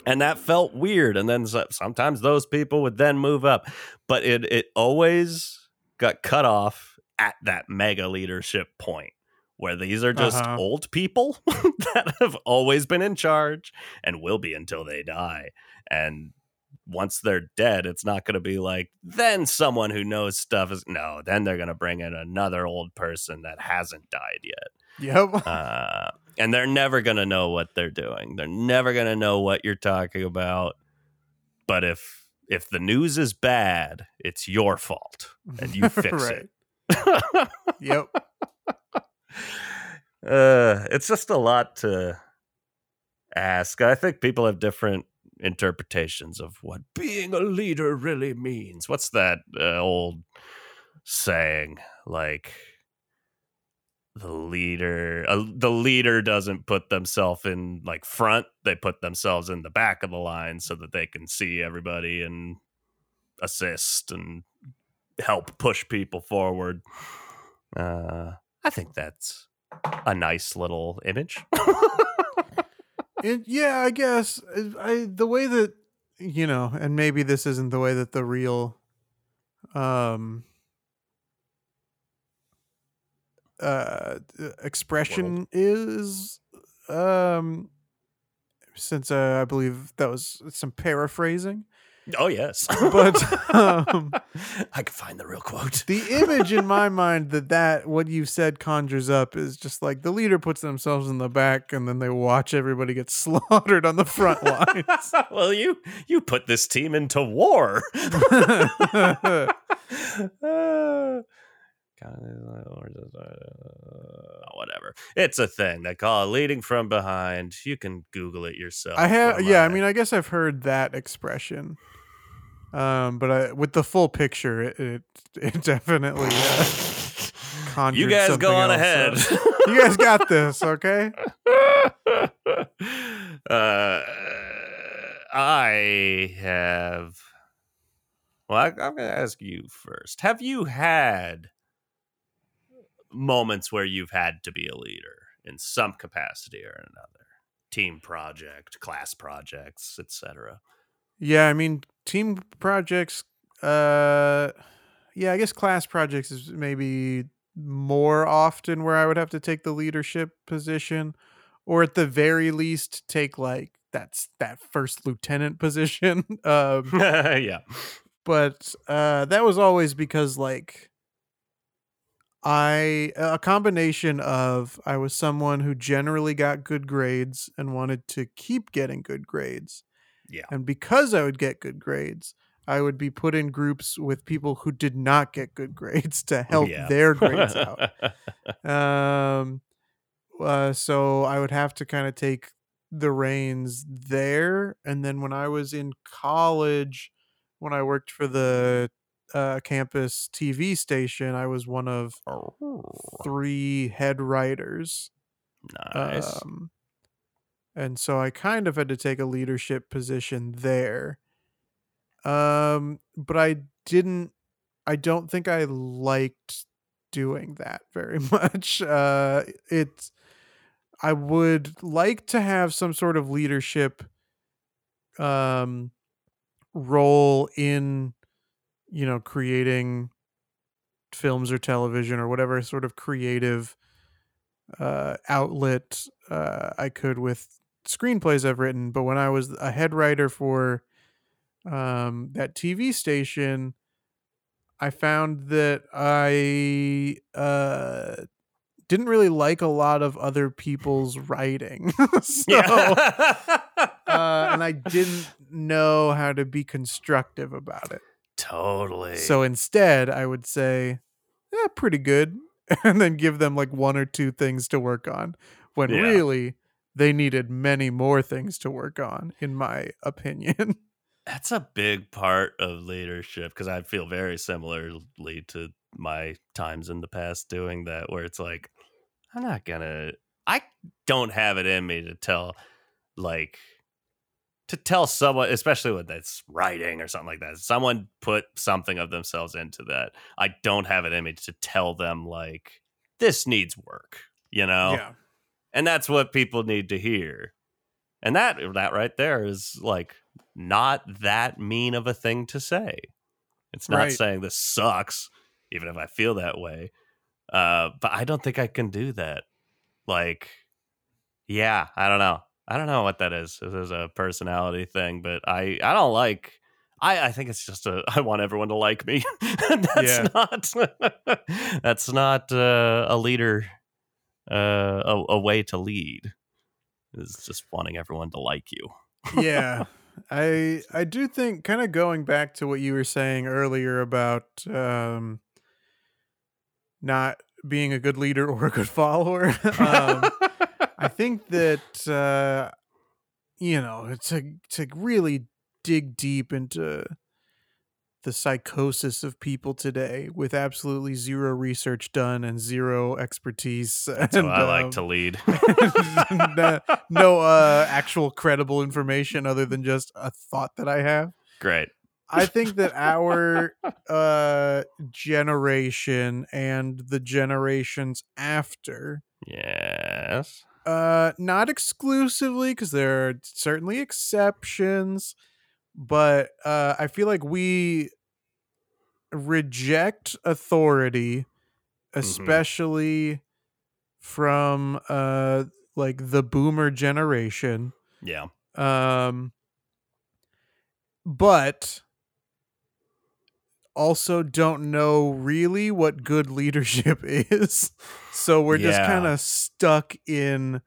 [0.07, 3.67] and that felt weird and then sometimes those people would then move up
[4.07, 9.13] but it it always got cut off at that mega leadership point
[9.57, 10.57] where these are just uh-huh.
[10.59, 13.73] old people that have always been in charge
[14.05, 15.51] and will be until they die
[15.91, 16.31] and
[16.87, 20.85] once they're dead it's not going to be like then someone who knows stuff is
[20.87, 24.69] no then they're going to bring in another old person that hasn't died yet
[24.99, 28.37] yep uh, and they're never going to know what they're doing.
[28.37, 30.77] They're never going to know what you're talking about.
[31.67, 36.49] But if if the news is bad, it's your fault and you fix it.
[37.81, 38.07] yep.
[40.25, 42.21] Uh, it's just a lot to
[43.35, 43.81] ask.
[43.81, 45.07] I think people have different
[45.41, 48.89] interpretations of what being a leader really means.
[48.89, 50.23] What's that uh, old
[51.05, 51.79] saying?
[52.07, 52.53] Like,
[54.17, 59.61] the leader uh, the leader doesn't put themselves in like front they put themselves in
[59.61, 62.57] the back of the line so that they can see everybody and
[63.43, 64.43] assist and
[65.19, 66.81] help push people forward
[67.77, 68.33] uh
[68.65, 69.49] i think that's
[70.07, 71.45] a nice little image
[73.25, 74.41] it, yeah i guess
[74.81, 75.75] i the way that
[76.19, 78.77] you know and maybe this isn't the way that the real
[79.75, 80.45] um
[83.61, 84.19] uh
[84.63, 85.49] expression World.
[85.53, 86.41] is
[86.89, 87.71] um
[88.77, 91.65] since uh, I believe that was some paraphrasing.
[92.17, 94.13] Oh yes, but um,
[94.73, 95.85] I can find the real quote.
[95.87, 100.03] the image in my mind that that what you said conjures up is just like
[100.03, 103.97] the leader puts themselves in the back and then they watch everybody get slaughtered on
[103.97, 105.13] the front lines.
[105.31, 107.83] well, you you put this team into war.
[114.57, 114.95] whatever.
[115.15, 117.55] It's a thing they call it leading from behind.
[117.65, 118.99] You can Google it yourself.
[118.99, 119.63] I have, yeah.
[119.63, 121.77] I mean, I guess I've heard that expression,
[122.77, 125.03] um, but I, with the full picture, it it,
[125.37, 126.29] it definitely.
[127.77, 129.19] Uh, you guys go on else, ahead.
[129.19, 129.37] So.
[129.67, 131.13] you guys got this, okay?
[133.49, 134.01] Uh,
[135.33, 137.19] I have.
[138.49, 140.21] Well, I, I'm going to ask you first.
[140.23, 141.49] Have you had
[143.13, 147.27] moments where you've had to be a leader in some capacity or another
[147.71, 150.61] team project class projects etc
[151.19, 153.25] yeah i mean team projects
[153.63, 154.51] uh
[155.15, 157.25] yeah i guess class projects is maybe
[157.57, 161.15] more often where i would have to take the leadership position
[161.67, 167.61] or at the very least take like that's that first lieutenant position um yeah
[168.25, 170.91] but uh that was always because like
[172.45, 178.27] I a combination of I was someone who generally got good grades and wanted to
[178.37, 179.83] keep getting good grades.
[180.29, 180.45] Yeah.
[180.51, 182.35] And because I would get good grades,
[182.67, 186.43] I would be put in groups with people who did not get good grades to
[186.43, 186.89] help yeah.
[186.89, 187.91] their grades out.
[188.65, 189.61] um
[190.39, 192.49] uh, so I would have to kind of take
[192.93, 197.11] the reins there and then when I was in college
[197.59, 198.91] when I worked for the
[199.35, 202.83] uh, campus TV station, I was one of oh.
[203.23, 205.11] three head writers.
[205.95, 206.43] Nice.
[206.43, 206.71] Um,
[207.77, 211.19] and so I kind of had to take a leadership position there.
[212.25, 214.33] Um, but I didn't.
[214.87, 216.67] I don't think I liked
[217.13, 218.83] doing that very much.
[218.83, 220.13] Uh, it's.
[221.03, 224.05] I would like to have some sort of leadership
[225.19, 225.91] um
[226.75, 228.15] role in
[228.91, 230.11] you know, creating
[231.13, 233.77] films or television or whatever sort of creative
[234.79, 237.56] uh, outlet uh, I could with
[237.87, 238.91] screenplays I've written.
[238.91, 240.83] But when I was a head writer for
[241.65, 243.75] um, that TV station,
[244.79, 248.25] I found that I uh,
[248.89, 251.93] didn't really like a lot of other people's writing.
[252.23, 253.59] so, uh,
[254.07, 258.03] and I didn't know how to be constructive about it.
[258.37, 259.17] totally.
[259.17, 261.01] So instead, I would say,
[261.53, 262.39] yeah, pretty good.
[262.83, 265.37] And then give them like one or two things to work on
[265.75, 266.01] when Yeah.
[266.01, 266.55] really
[266.97, 270.77] they needed many more things to work on, in my opinion.
[271.27, 277.01] That's a big part of leadership because I feel very similarly to my times in
[277.01, 278.71] the past doing that, where it's like,
[279.35, 280.13] I'm not gonna,
[280.47, 280.63] I
[281.07, 282.55] don't have it in me to tell,
[283.17, 283.59] like,
[284.69, 289.11] to tell someone, especially when that's writing or something like that, someone put something of
[289.11, 290.13] themselves into that.
[290.39, 292.81] I don't have it in me to tell them, like,
[293.19, 294.21] this needs work,
[294.51, 294.93] you know?
[294.93, 295.13] Yeah.
[295.77, 297.53] And that's what people need to hear.
[298.23, 300.17] And that that right there is like
[300.57, 302.99] not that mean of a thing to say.
[303.73, 304.13] It's not Right.
[304.13, 305.31] saying this sucks
[305.71, 306.91] even if i feel that way.
[307.53, 309.45] Uh but i don't think i can do that.
[310.09, 310.49] Like
[311.47, 312.41] yeah i don't know.
[312.69, 316.13] I don't know what that is this is a personality thing but i i don't
[316.13, 316.53] like
[317.01, 319.23] I, I think it's just a I want everyone to like me.
[319.69, 320.73] that's not
[321.83, 323.67] that's not uh, a leader
[324.51, 326.33] uh, a, a way to lead
[327.15, 328.89] is just wanting everyone to like you.
[329.43, 329.85] yeah
[330.31, 334.47] i i do think kind of going back to what you were saying earlier about
[334.73, 335.41] um
[337.03, 340.25] not being a good leader or a good follower um
[340.99, 342.71] i think that uh
[343.59, 345.47] you know to to really
[345.85, 347.05] dig deep into
[348.27, 354.49] the psychosis of people today with absolutely zero research done and zero expertise That's and,
[354.49, 355.39] how I like um, to lead.
[356.57, 361.31] no, no uh, actual credible information other than just a thought that I have.
[361.61, 361.91] Great.
[362.29, 363.77] I think that our
[364.11, 370.65] uh, generation and the generations after, Yes.
[370.85, 375.37] uh, not exclusively, because there are certainly exceptions,
[375.95, 378.11] but uh, I feel like we
[379.37, 381.47] reject authority,
[382.15, 383.43] especially
[384.19, 385.65] from uh,
[385.95, 387.93] like the boomer generation.
[388.23, 388.47] Yeah.
[388.75, 389.53] Um,
[391.25, 392.03] but
[393.95, 397.93] also don't know really what good leadership is.
[398.33, 400.83] So we're just kind of stuck in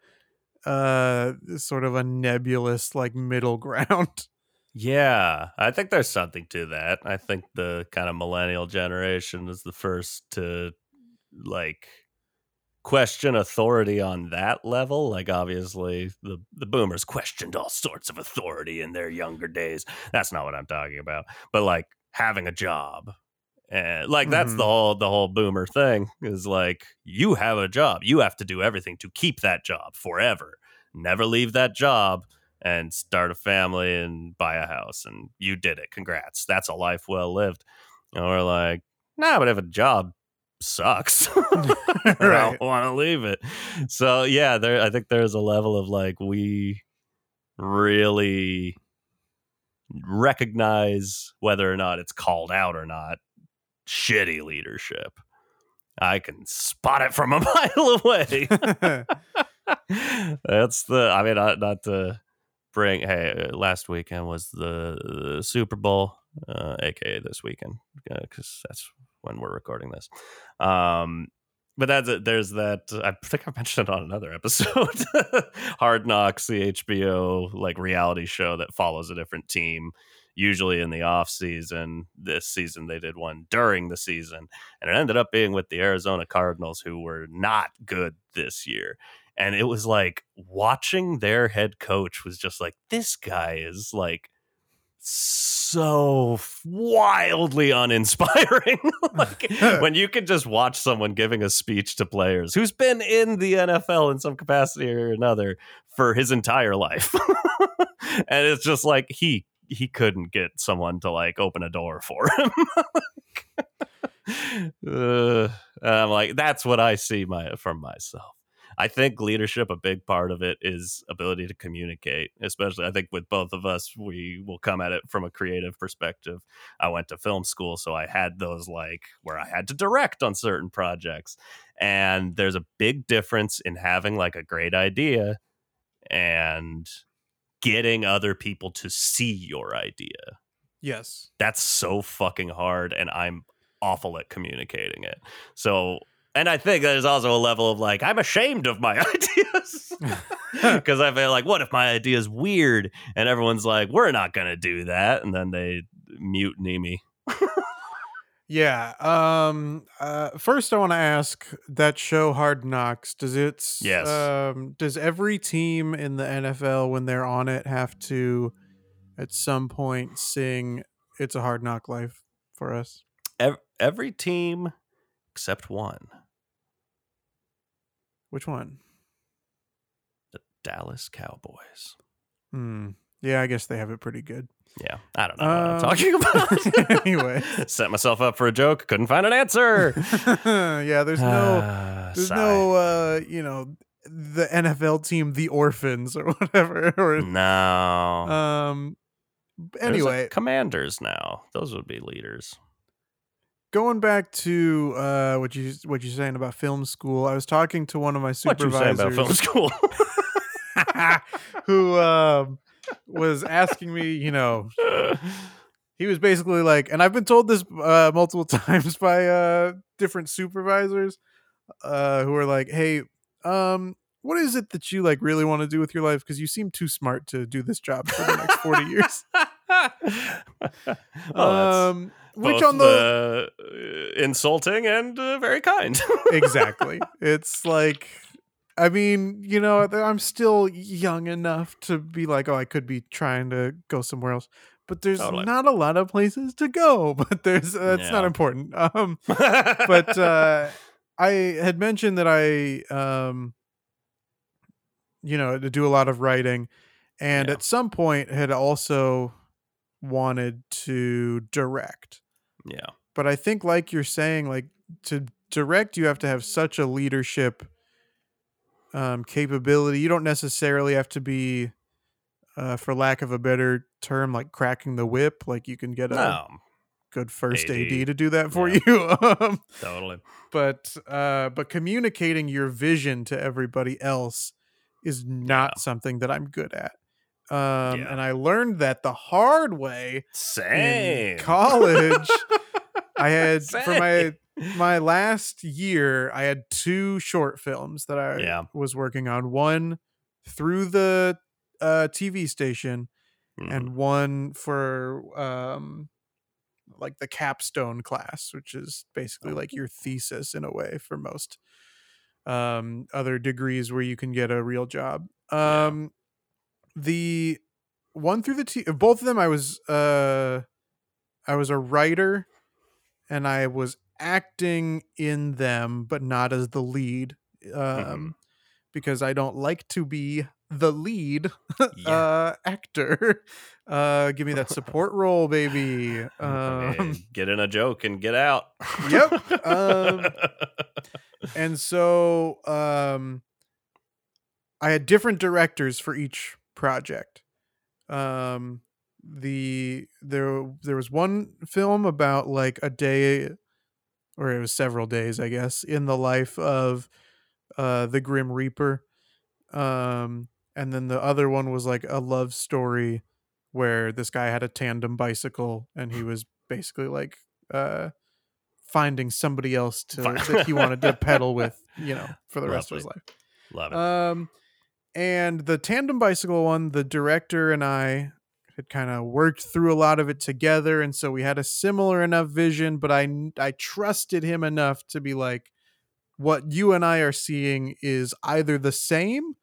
[0.66, 4.28] uh sort of a nebulous like middle ground.
[4.74, 5.50] Yeah.
[5.58, 7.00] I think there's something to that.
[7.04, 10.72] I think the kind of millennial generation is the first to
[11.46, 11.88] like
[12.84, 15.10] question authority on that level.
[15.10, 19.86] Like obviously the the boomers questioned all sorts of authority in their younger days.
[20.14, 21.26] That's not what I'm talking about.
[21.54, 23.12] But like having a job.
[23.72, 24.58] And like that's Mhm.
[24.58, 28.04] the whole the whole boomer thing is like you have a job.
[28.04, 30.58] You have to do everything to keep that job forever.
[30.94, 32.26] Never leave that job
[32.62, 35.92] and start a family and buy a house and you did it.
[35.92, 36.46] Congrats.
[36.46, 37.64] That's a life well lived.
[38.14, 38.82] And we're like,
[39.18, 40.12] nah, but if a job
[40.62, 43.40] sucks, I don't want to leave it.
[43.88, 46.82] So yeah, there I think there's a level of like we
[47.58, 48.76] really
[50.06, 53.18] recognize whether or not it's called out or not
[53.88, 55.14] shitty leadership.
[56.02, 57.40] I can spot it from a
[57.78, 58.48] mile away.
[60.46, 61.12] That's the.
[61.14, 62.20] I mean, not, not to
[62.74, 63.02] bring.
[63.02, 64.98] Hey, uh, last weekend was the,
[65.36, 66.14] the Super Bowl,
[66.48, 67.76] uh, aka this weekend,
[68.22, 68.90] because that's
[69.22, 70.10] when we're recording this.
[70.60, 71.28] Um,
[71.78, 72.26] but that's it.
[72.26, 72.82] There's that.
[73.04, 74.90] I think I mentioned it on another episode.
[75.80, 79.92] Hard Knocks, the HBO like reality show that follows a different team.
[80.36, 82.06] Usually in the off season.
[82.18, 84.48] This season they did one during the season,
[84.82, 88.98] and it ended up being with the Arizona Cardinals, who were not good this year
[89.40, 94.30] and it was like watching their head coach was just like this guy is like
[95.00, 98.80] so wildly uninspiring.
[99.12, 99.50] Like
[99.82, 103.54] when you can just watch someone giving a speech to players who's been in the
[103.54, 105.58] NFL in some capacity or another
[105.96, 107.14] for his entire life.
[108.28, 112.28] And it's just like he he couldn't get someone to like open a door for
[112.38, 112.52] him.
[114.86, 115.50] Uh,
[115.82, 118.39] I'm like that's what I see my from myself
[118.80, 123.10] I think leadership, a big part of it is ability to communicate, especially I think
[123.12, 126.46] with both of us, we will come at it from a creative perspective.
[126.80, 130.24] I went to film school, so I had those like where I had to direct
[130.24, 131.36] on certain projects.
[131.82, 135.40] And there's a big difference in having like a great idea
[136.10, 136.90] and
[137.62, 140.40] getting other people to see your idea.
[140.82, 141.32] yes.
[141.40, 143.44] That's so fucking hard, and I'm
[143.82, 145.20] awful at communicating it.
[145.56, 146.00] So
[146.36, 149.94] And I think there's also a level of like, I'm ashamed of my ideas.
[150.52, 152.92] Because I feel like, what if my idea is weird?
[153.16, 155.24] And everyone's like, we're not going to do that.
[155.24, 155.84] And then they
[156.18, 157.04] mutiny me.
[158.48, 158.96] Yeah.
[159.00, 159.86] Um.
[160.00, 160.32] Uh.
[160.40, 163.14] First, I want to ask that show Hard Knocks.
[163.14, 163.64] Does it?
[163.80, 164.08] Yes.
[164.08, 164.74] Um.
[164.80, 168.52] Does every team in the NFL, when they're on it, have to,
[169.20, 170.82] at some point, sing
[171.20, 172.24] "It's a Hard Knock Life"
[172.56, 173.04] for us?
[173.40, 174.74] Ev- every team
[175.32, 176.08] except one,
[178.30, 178.78] Which one?
[180.34, 181.96] the Dallas Cowboys.
[182.52, 182.90] Hmm.
[183.22, 184.48] Yeah, I guess they have it pretty good.
[184.80, 186.14] Yeah, I don't know what I'm Um, talking
[186.94, 187.02] about.
[187.06, 187.42] anyway.
[187.68, 189.94] set myself up for a joke, couldn't find an answer.
[190.46, 191.04] yeah.
[191.04, 191.62] There's no.
[191.64, 192.36] Ah, There's sigh.
[192.36, 192.74] no.
[192.74, 193.20] Uh.
[193.28, 193.76] You know,
[194.06, 196.94] the NFL team, the Orphans, or whatever.
[196.98, 197.42] Or no.
[197.42, 198.98] um.
[199.82, 201.44] Anyway, commanders now.
[201.54, 202.56] Those would be leaders.
[203.72, 207.86] Going back to uh, what you what you're saying about film school, I was talking
[207.88, 209.72] to one of my supervisors What you say supervisors about film school?
[211.66, 212.60] who um,
[213.08, 214.70] was asking me, you know,
[215.98, 220.30] he was basically like, and I've been told this uh, multiple times by uh, different
[220.30, 221.18] supervisors
[221.84, 223.04] uh, who are like, hey,
[223.44, 226.22] um, what is it that you like really want to do with your life?
[226.22, 229.26] Because you seem too smart to do this job for the next 40 years.
[231.36, 236.00] well, um, which on the uh, insulting and uh, very kind.
[236.32, 237.00] exactly.
[237.22, 238.08] It's like,
[238.78, 243.02] I mean, you know, I'm still young enough to be like, oh, I could be
[243.12, 244.48] trying to go somewhere else.
[244.88, 245.46] But there's Totally.
[245.46, 247.14] not a lot of places to go.
[247.30, 248.74] But there's uh, it's not important.
[248.76, 250.70] Um, but uh,
[251.18, 253.54] I had mentioned that I, um,
[255.22, 256.70] you know, to do a lot of writing,
[257.20, 257.54] and Yeah.
[257.56, 259.34] at some point had also
[260.02, 262.22] wanted to direct
[262.66, 264.66] yeah, but I think like you're saying, like
[265.04, 267.64] to direct, you have to have such a leadership
[268.94, 270.00] um, capability.
[270.00, 271.72] You don't necessarily have to be,
[272.58, 275.44] uh, for lack of a better term, like cracking the whip.
[275.48, 276.48] Like you can get a no,
[277.14, 278.08] good first AD, AD.
[278.08, 278.80] to do that for Yeah.
[278.86, 279.10] you.
[279.22, 280.18] um, totally.
[280.52, 284.52] but uh, but communicating your vision to everybody else
[285.06, 285.82] is not Yeah.
[285.82, 286.92] something that I'm good at.
[287.52, 287.58] Um,
[288.00, 288.12] Yeah.
[288.12, 290.76] And I learned that the hard way Same.
[290.76, 292.48] in college.
[293.18, 294.34] I had for my
[294.74, 298.66] my last year, I had two short films that I Yeah.
[298.74, 299.52] was working on.
[299.52, 300.00] One
[300.48, 301.38] through the
[301.82, 303.10] uh, TV station,
[303.58, 303.70] Mhm.
[303.72, 306.10] and one for um,
[306.98, 311.60] like the capstone class, which is basically like your thesis in a way for most
[312.46, 315.28] um, other degrees where you can get a real job.
[315.52, 316.12] Um,
[317.04, 317.60] the
[318.14, 320.62] one through the t- both of them, I was uh,
[321.48, 322.48] I was a writer,
[323.30, 327.36] and I was acting in them, but not as the lead.
[327.74, 328.34] Um, Mhm.
[328.94, 331.52] because I don't like to be the lead
[331.98, 332.12] Yeah.
[332.12, 333.44] uh actor.
[333.88, 336.22] Uh give me that support role, baby.
[336.40, 338.66] Um Hey, get in a joke and get out.
[339.10, 340.28] Yep, um,
[341.56, 343.42] and so um
[344.82, 347.42] I had different directors for each project.
[348.08, 348.82] Um
[349.22, 353.50] the there there was one film about like a day
[354.38, 357.10] or it was several days, I guess, in the life of
[357.78, 359.04] uh the Grim Reaper.
[359.74, 363.24] Um and then the other one was like a love story
[363.74, 367.36] where this guy had a tandem bicycle and he was basically like
[367.74, 368.12] uh
[368.88, 372.90] finding somebody else to that he wanted to pedal with, you know, for the rest
[372.92, 373.22] of his life.
[373.74, 373.98] Love it.
[373.98, 374.50] Um,
[375.16, 378.32] and the tandem bicycle one, the director and I
[378.76, 381.64] had kind of worked through a lot of it together, and so we had a
[381.64, 382.98] similar enough vision.
[382.98, 385.72] But I I trusted him enough to be like,
[386.38, 389.56] what you and I are seeing is either the same.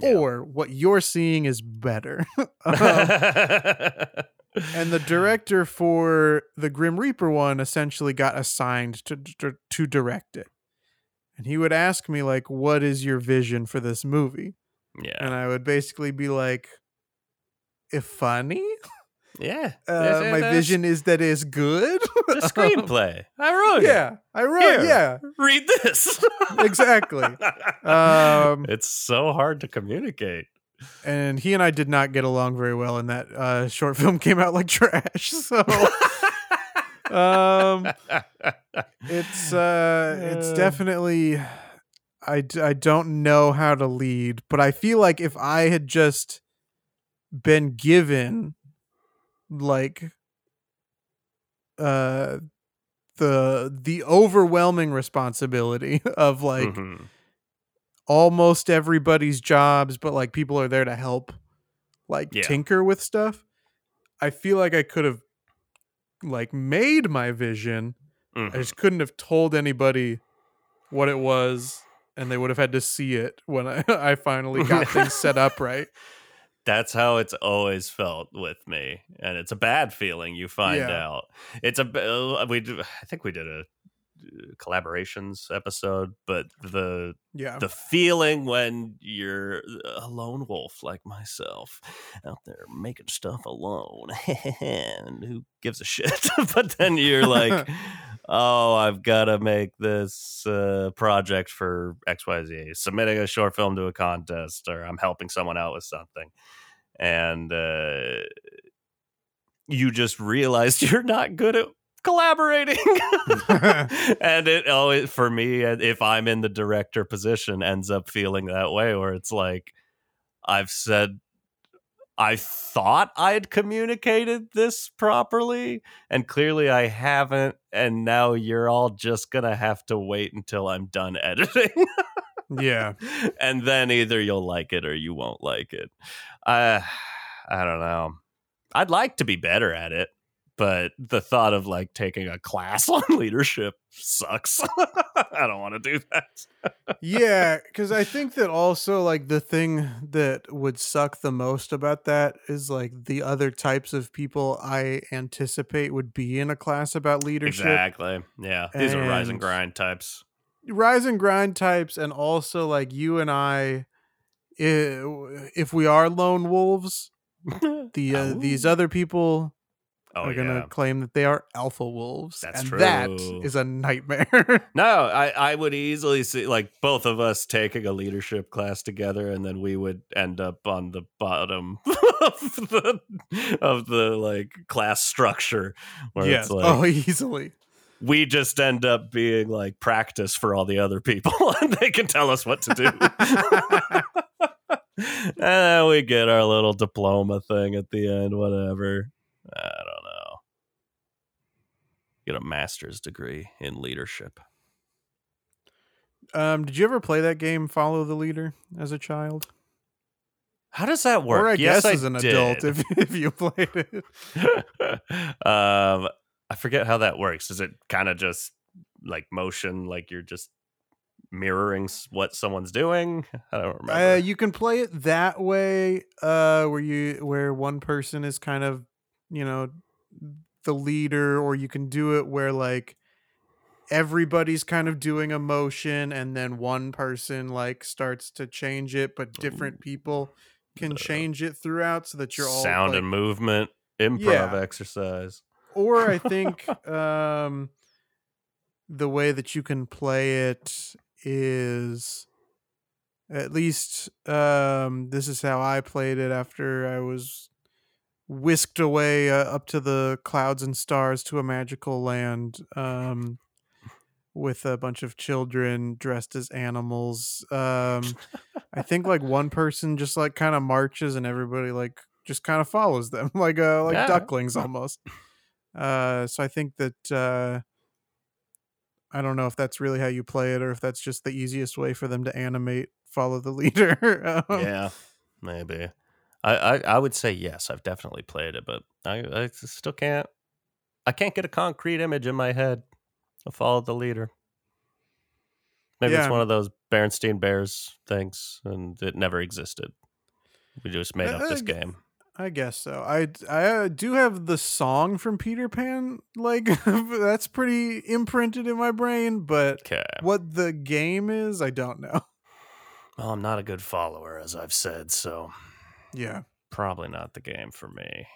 [0.00, 0.14] Yeah.
[0.14, 2.26] Or what you're seeing is better.
[4.56, 9.86] Um, and the director for the Grim Reaper one essentially got assigned to, to to
[9.86, 10.48] direct it.
[11.36, 14.54] And he would ask me like, "What is your vision for this movie?"
[15.02, 15.16] Yeah.
[15.20, 16.68] And I would basically be like,
[17.92, 18.64] "If funny,
[19.38, 19.72] Yeah.
[19.88, 23.24] uh, Yes, my yes, vision is that it's good." The screenplay.
[23.38, 23.86] I wrote it.
[23.86, 24.60] yeah, I wrote.
[24.62, 24.84] Here.
[24.84, 26.22] Yeah, Read this.
[26.58, 27.24] exactly.
[27.84, 30.46] Um, it's so hard to communicate.
[31.04, 34.18] and he and I did not get along very well, and that uh, short film
[34.18, 35.30] came out like trash.
[35.30, 35.64] So.
[37.10, 37.86] um
[39.08, 41.40] it's uh it's definitely
[42.26, 46.42] I, I don't know how to lead but i feel like if i had just
[47.32, 48.54] been given
[49.48, 50.12] like
[51.78, 52.38] uh
[53.16, 57.08] the the overwhelming responsibility of like Mhm.
[58.06, 61.32] almost everybody's jobs, but like people are there to help
[62.08, 62.42] like Yeah.
[62.42, 63.44] tinker with stuff.
[64.20, 65.20] I feel like I could have
[66.22, 67.94] like made my vision.
[68.34, 68.52] I Mhm.
[68.54, 70.18] just couldn't have told anybody
[70.90, 71.82] what it was
[72.20, 75.36] and they would have had to see it when I, I finally got things set
[75.38, 75.88] up right.
[76.66, 80.34] That's how it's always felt with me, and it's a bad feeling.
[80.36, 81.04] You find Yeah.
[81.04, 81.24] out
[81.62, 82.60] it's a uh, we.
[82.60, 87.58] do- I think we did a uh, collaborations episode, but the Yeah.
[87.58, 89.62] the feeling when you're
[89.96, 91.80] a lone wolf like myself
[92.26, 94.08] out there making stuff alone,
[94.60, 96.28] and who gives a shit?
[96.54, 97.66] but then you're like,
[98.30, 103.86] oh, I've got to make this uh, project for XYZ, submitting a short film to
[103.86, 106.30] a contest, or I'm helping someone out with something.
[106.98, 108.22] And uh,
[109.66, 111.66] you just realized you're not good at
[112.04, 112.78] collaborating.
[114.20, 118.70] and it always, for me, if I'm in the director position, ends up feeling that
[118.70, 119.72] way where it's like,
[120.46, 121.18] I've said,
[122.20, 127.56] I thought I'd communicated this properly, and clearly I haven't.
[127.72, 131.86] And now you're all just going to have to wait until I'm done editing.
[132.50, 132.92] yeah.
[133.40, 135.90] and then either you'll like it or you won't like it.
[136.46, 136.80] Uh,
[137.48, 138.16] I don't know.
[138.74, 140.10] I'd like to be better at it,
[140.60, 144.60] but the thought of like taking a class on leadership sucks.
[145.16, 146.96] I don't want to do that.
[147.00, 152.04] yeah, because I think that also like the thing that would suck the most about
[152.04, 156.94] that is like the other types of people I anticipate would be in a class
[156.94, 157.64] about leadership.
[157.64, 158.20] Exactly.
[158.38, 158.68] Yeah.
[158.74, 160.24] These are rise and grind types.
[160.68, 163.86] Rise and grind types, and also like you and I,
[164.60, 167.10] i- if we are lone wolves,
[167.94, 169.54] the uh, these other people
[170.14, 170.66] oh, are gonna yeah.
[170.68, 173.40] claim that they are alpha wolves, That's and that true.
[173.42, 174.66] is a nightmare.
[174.74, 179.30] No, I, I would easily see like both of us taking a leadership class together,
[179.30, 183.00] and then we would end up on the bottom of the
[183.60, 185.74] of the like class structure,
[186.12, 187.52] where yes, it's like oh, easily.
[188.00, 192.06] we just end up being like practice for all the other people, and they can
[192.06, 192.90] tell us what to do.
[194.96, 199.10] and then we get our little diploma thing at the end, whatever.
[199.54, 199.99] I don't know.
[202.30, 204.38] Get a master's degree in leadership.
[206.32, 209.48] Um, did you ever play that game, Follow the Leader, as a child?
[210.70, 211.42] How does that work?
[211.42, 212.78] Or I Yes, guess as an adult, did.
[212.78, 214.04] if if you played it.
[215.44, 216.08] um,
[216.48, 217.50] I forget how that works.
[217.50, 218.52] Is it kind of just
[219.04, 220.50] like motion, like you're just
[221.32, 223.26] mirroring what someone's doing?
[223.50, 224.12] I don't remember.
[224.12, 228.62] Uh, you can play it that way, uh, where you where one person is kind
[228.62, 228.84] of,
[229.30, 229.70] you know,
[230.64, 232.96] the leader, or you can do it where like
[233.90, 239.16] everybody's kind of doing a motion, and then one person like starts to change it,
[239.16, 240.34] but different people
[240.76, 244.60] can change it throughout, so that you're all sound like, and movement improv Yeah.
[244.60, 245.42] exercise.
[245.74, 247.70] or I think um,
[248.88, 252.26] the way that you can play it is
[253.28, 257.49] at least um, this is how I played it after I was
[258.30, 263.40] whisked away uh, up to the clouds and stars to a magical land um,
[264.34, 267.44] with a bunch of children dressed as animals.
[267.50, 268.18] Um,
[268.74, 272.60] I think like one person just like kind of marches and everybody like just kind
[272.60, 274.06] of follows them like uh like Yeah.
[274.06, 275.00] ducklings almost.
[275.74, 277.62] Uh, so I think that uh,
[279.12, 281.30] I don't know if that's really how you play it or if that's just the
[281.30, 284.42] easiest way for them to animate follow the leader.
[284.48, 284.90] Um, yeah,
[285.42, 285.90] maybe.
[286.42, 287.70] I, I I would say yes.
[287.70, 290.26] I've definitely played it, but I I still can't.
[291.06, 292.82] I can't get a concrete image in my head
[293.46, 294.30] of follow the leader.
[296.00, 296.24] Maybe Yeah.
[296.24, 299.92] it's one of those Bernstein Bears things, and it never existed.
[300.82, 301.96] We just made up this Uh, game.
[302.36, 303.02] I guess so.
[303.02, 306.20] I I uh, do have the song from Peter Pan.
[306.36, 310.04] Like that's pretty imprinted in my brain, but Okay.
[310.20, 312.22] what the game is, I don't know.
[313.18, 315.52] Well, I'm not a good follower, as I've said, so
[316.12, 316.42] Yeah.
[316.70, 318.26] probably not the game for me.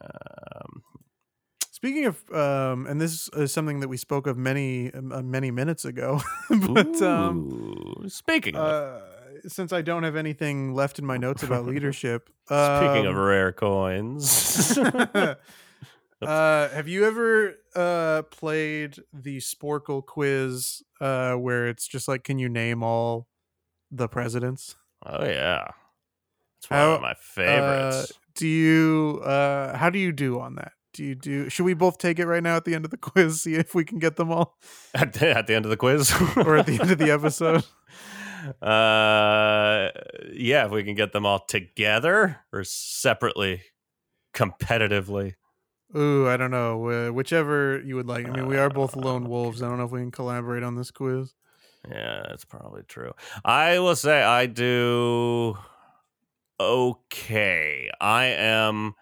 [0.00, 0.82] Um,
[1.84, 5.84] Speaking of, um, and this is something that we spoke of many uh, many minutes
[5.84, 9.00] ago, but um, ooh, speaking of uh,
[9.48, 13.52] since I don't have anything left in my notes about leadership, speaking of um, rare
[13.52, 15.34] coins, uh,
[16.22, 22.48] have you ever uh, played the Sporcle quiz uh, where it's just like, can you
[22.48, 23.26] name all
[23.90, 24.76] the presidents?
[25.04, 25.66] oh yeah,
[26.64, 28.12] it's one How, of my favorites.
[28.34, 29.20] do you?
[29.24, 30.72] Uh, how do you do on that?
[30.94, 31.50] do you do?
[31.50, 33.42] Should we both take it right now at the end of the quiz?
[33.42, 34.56] See if we can get them all,
[34.94, 37.64] At the, at the end of the quiz, or at the end of the episode.
[38.62, 39.90] uh,
[40.32, 43.62] yeah, if we can get them all together or separately,
[44.32, 45.34] competitively.
[45.96, 46.88] Ooh, I don't know.
[46.88, 48.26] Uh, whichever you would like.
[48.26, 49.62] I mean, we are both lone wolves.
[49.62, 51.34] I don't know if we can collaborate on this quiz.
[51.88, 53.12] Yeah, that's probably true.
[53.44, 55.56] I will say I do
[56.60, 57.90] okay.
[58.00, 58.94] I am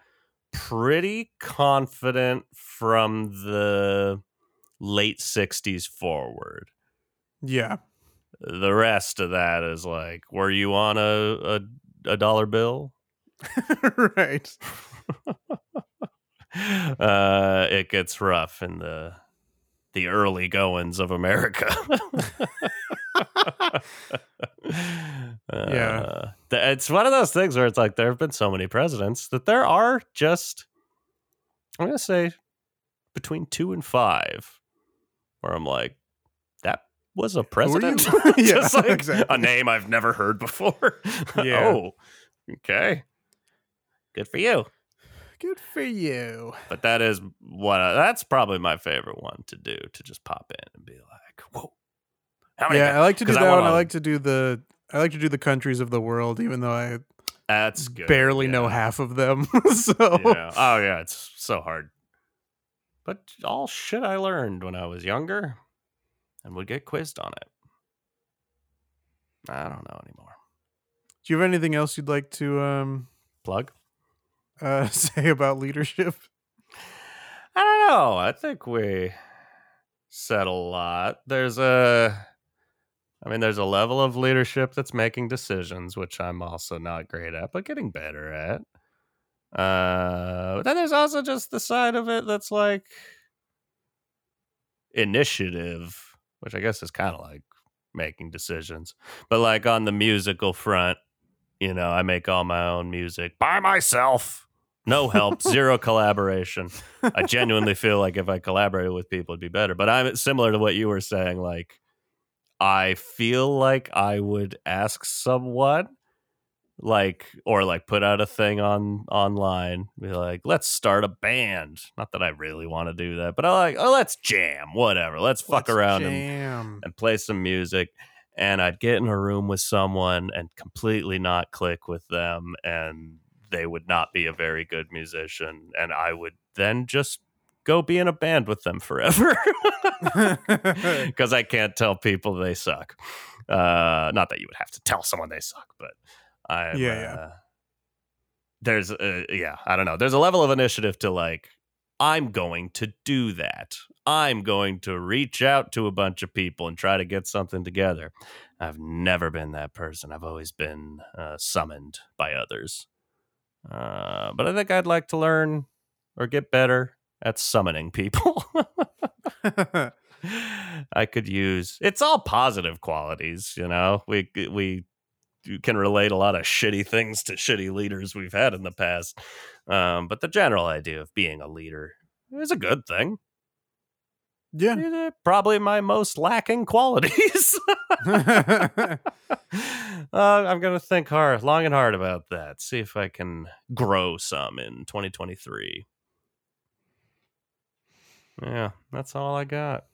[0.51, 4.21] pretty confident from the
[4.79, 6.69] late 60s forward.
[7.41, 7.77] Yeah.
[8.39, 11.59] The rest of that is like, were you on a a,
[12.11, 12.93] a dollar bill?
[14.17, 14.49] right.
[16.99, 19.13] uh, it gets rough in the
[19.93, 21.73] the early goings of America.
[25.51, 28.65] Uh, th- it's one of those things where it's like there have been so many
[28.65, 30.65] presidents that there are just
[31.77, 32.31] I'm gonna say
[33.13, 34.59] between two and five
[35.41, 35.95] where I'm like
[36.63, 36.83] that
[37.15, 38.07] was a president.
[38.37, 39.35] Yeah, Just like exactly.
[39.35, 41.01] a name I've never heard before.
[41.35, 41.65] Yeah.
[41.67, 41.91] oh,
[42.51, 43.03] okay.
[44.15, 44.65] Good for you.
[45.43, 46.53] Good for you.
[46.69, 50.49] But that is what I, that's probably my favorite one to do to just pop
[50.49, 51.73] in and be like, whoa.
[52.57, 53.63] How many Yeah, I like to do that one.
[53.63, 54.61] I like to do the.
[54.93, 56.99] I like to do the countries of the world, even though I
[57.49, 58.07] That's good.
[58.07, 59.45] barely know half of them.
[59.73, 60.51] so yeah.
[60.55, 61.89] Oh yeah, it's so hard.
[63.03, 65.57] But all shit I learned when I was younger
[66.45, 67.49] and would get quizzed on it.
[69.49, 70.37] I don't know anymore.
[71.25, 73.07] do you have anything else you'd like to um
[73.43, 73.71] Plug?
[74.63, 76.15] Uh say about leadership?
[77.55, 78.17] I don't know.
[78.17, 79.11] I think we
[80.09, 81.17] said a lot.
[81.27, 82.27] There's a
[83.25, 87.33] I mean there's a level of leadership that's making decisions, which I'm also not great
[87.33, 88.61] at, but getting better at.
[89.59, 92.85] Uh but then there's also just the side of it that's like
[94.93, 97.41] initiative, which I guess is kind of like
[97.93, 98.95] making decisions.
[99.29, 100.97] But like on the musical front,
[101.59, 104.42] you know, I make all my own music by myself.
[104.85, 106.69] No help, zero collaboration.
[107.03, 109.75] I genuinely feel like if I collaborated with people, it'd be better.
[109.75, 111.37] But I'm similar to what you were saying.
[111.37, 111.79] Like,
[112.59, 115.87] I feel like I would ask someone,
[116.79, 121.79] like, or like put out a thing on online, be like, let's start a band.
[121.97, 125.19] Not that I really want to do that, but I like, oh, let's jam, whatever.
[125.19, 127.89] Let's fuck Let's around and and play some music
[128.37, 133.17] and I'd get in a room with someone and completely not click with them and
[133.53, 137.19] they would not be a very good musician and I would then just
[137.63, 139.37] go be in a band with them forever
[141.05, 142.97] because I can't tell people they suck.
[143.47, 145.91] Uh, not that you would have to tell someone they suck, but
[146.49, 147.13] I Yeah, yeah.
[147.13, 147.29] uh,
[148.61, 149.97] there's uh, yeah, I don't know.
[149.97, 151.49] There's a level of initiative to like
[151.99, 153.75] I'm going to do that.
[154.05, 157.63] I'm going to reach out to a bunch of people and try to get something
[157.63, 158.11] together.
[158.59, 160.11] I've never been that person.
[160.11, 162.87] I've always been uh, summoned by others.
[163.69, 165.65] Uh, but I think I'd like to learn
[166.17, 168.43] or get better at summoning people.
[170.93, 174.03] I could use it's all positive qualities, you know.
[174.07, 174.85] We we
[175.61, 179.19] can relate a lot of shitty things to shitty leaders we've had in the past.
[179.67, 181.93] Um, but the general idea of being a leader
[182.31, 183.17] is a good thing.
[184.53, 184.75] yeah.
[184.77, 187.52] Eh, Probably my most lacking qualities.
[188.05, 188.97] uh,
[190.13, 192.61] I'm going to think hard, long and hard about that.
[192.61, 195.85] See if I can grow some in 2023.
[198.41, 199.85] Yeah, that's all I got.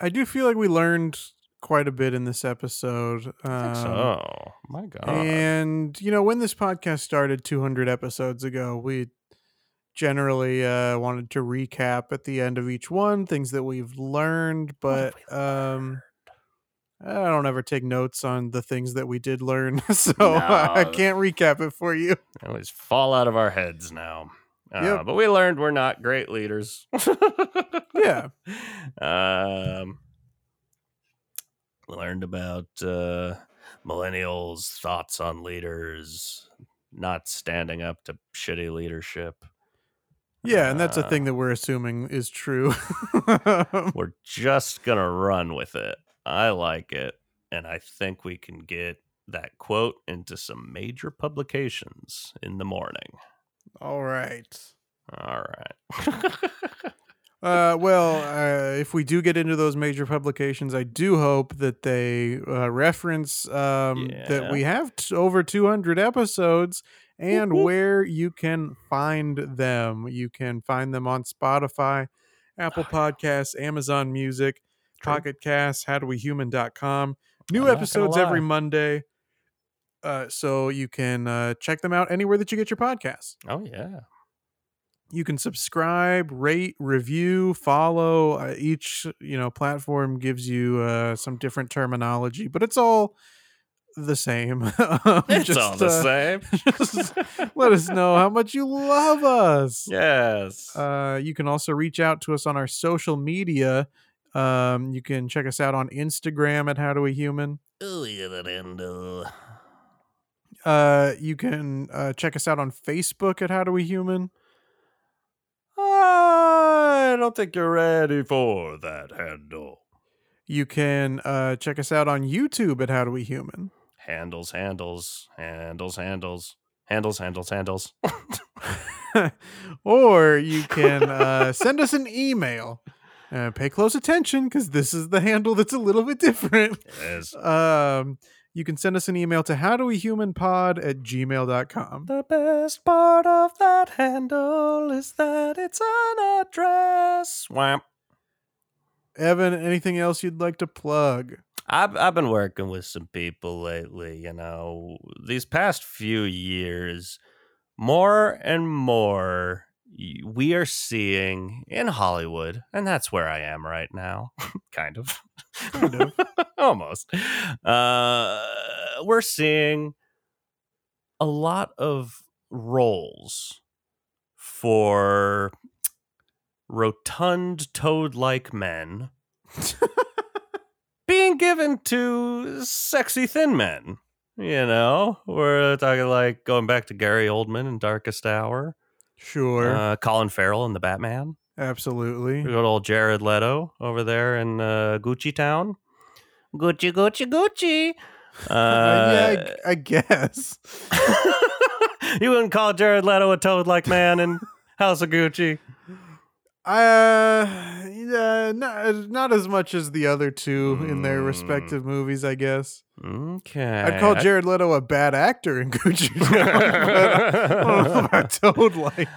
[0.00, 1.18] I do feel like we learned
[1.60, 3.32] quite a bit in this episode.
[3.44, 4.52] Um, so.
[4.68, 5.08] My God.
[5.08, 9.08] And you know, when this podcast started 200 episodes ago, we
[9.94, 14.74] generally uh, wanted to recap at the end of each one things that we've learned,
[14.80, 16.02] but we um,
[17.04, 21.16] I don't ever take notes on the things that we did learn, so I can't
[21.18, 22.16] recap it for you.
[22.46, 24.30] Always fall out of our heads now.
[24.74, 25.06] Uh, Yep.
[25.06, 26.86] But we learned we're not great leaders.
[27.94, 28.28] Yeah.
[29.00, 29.98] Um,
[31.88, 33.34] we learned about uh,
[33.86, 36.48] millennials' thoughts on leaders,
[36.92, 39.44] not standing up to shitty leadership.
[40.44, 42.74] Yeah, and that's a Uh, thing that we're assuming is true.
[43.94, 45.96] We're just going to run with it.
[46.26, 47.14] I like it.
[47.50, 48.96] And I think we can get
[49.28, 53.18] that quote into some major publications in the morning.
[53.80, 54.58] All right.
[55.16, 56.32] All right.
[57.42, 61.82] Uh, well, uh, if we do get into those major publications, I do hope that
[61.82, 66.82] they uh, reference um, that we have t- over 200 episodes
[67.18, 70.06] and where you can find them.
[70.08, 72.06] You can find them on Spotify,
[72.58, 74.60] Apple Podcasts, Amazon Music.
[75.02, 77.16] Pocket Casts, howdowehuman.com.
[77.50, 78.40] New I'm episodes every.
[78.40, 79.02] Monday.
[80.02, 83.36] Uh, so you can uh, check them out anywhere that you get your podcasts.
[83.48, 84.00] Oh yeah.
[85.14, 88.32] You can subscribe, rate, review, follow.
[88.32, 93.14] Uh, each you know platform gives you uh, some different terminology, but it's all
[93.96, 94.62] the same.
[95.04, 96.40] Um, It's just, all the uh, same.
[96.78, 97.14] just
[97.54, 99.86] let us know how much you love us.
[99.90, 100.74] yes.
[100.74, 103.88] Uh, you can also reach out to us on our social media.
[104.34, 107.58] Um, you can check us out on Instagram at How Do We Human.
[107.82, 109.26] oh yeah, that handle.
[110.64, 114.30] Uh, you can uh, check us out on Facebook at How Do We Human.
[115.78, 119.80] I don't think you're ready for that handle.
[120.46, 123.70] You can uh, check us out on YouTube at How Do We Human.
[124.06, 126.56] Handles, handles, handles, handles,
[126.86, 127.94] handles, handles, handles.
[129.84, 132.82] or you can uh, send us an email.
[133.30, 136.78] Uh, pay close attention because this is the handle that's a little bit different.
[137.00, 137.34] yes.
[137.34, 138.18] Um,
[138.54, 142.06] you can send us an email to howdowehumanpod at gmail.com.
[142.06, 147.46] The best part of that handle is that it's an address.
[147.48, 147.80] Wham.
[149.16, 151.36] Evan, anything else you'd like to plug?
[151.66, 154.98] I've I've been working with some people lately, you know.
[155.26, 157.18] These past few years,
[157.78, 159.66] more and more
[160.24, 164.32] we are seeing in Hollywood, and that's where I am right now,
[164.72, 165.20] kind of.
[165.72, 166.12] Kind of.
[166.62, 167.12] Almost.
[167.64, 168.38] Uh
[169.04, 169.94] we're seeing
[171.18, 173.60] a lot of roles
[174.36, 175.50] for
[176.68, 179.10] rotund toad-like men
[181.08, 183.98] being given to sexy thin men.
[184.36, 188.74] You know, we're talking like going back to Gary Oldman in Darkest Hour,
[189.16, 189.74] Sure.
[189.74, 192.42] uh, Colin Farrell in The Batman, Absolutely.
[192.42, 195.76] good old Jared Leto over there in uh, Gucci Town.
[196.54, 197.92] Gucci, Gucci, Gucci.
[198.48, 200.58] Uh, Uh, yeah, I, I guess.
[202.20, 204.38] you wouldn't call Jared Leto a toad-like man in
[204.78, 205.58] House of Gucci.
[206.64, 207.44] Uh,
[207.90, 211.26] yeah, not, not as much as the other two in their Mm.
[211.26, 212.84] respective movies, I guess.
[213.04, 216.08] Okay, I'd call Jared Leto a bad actor in Gucci.
[216.18, 219.08] But I don't know about Toad like.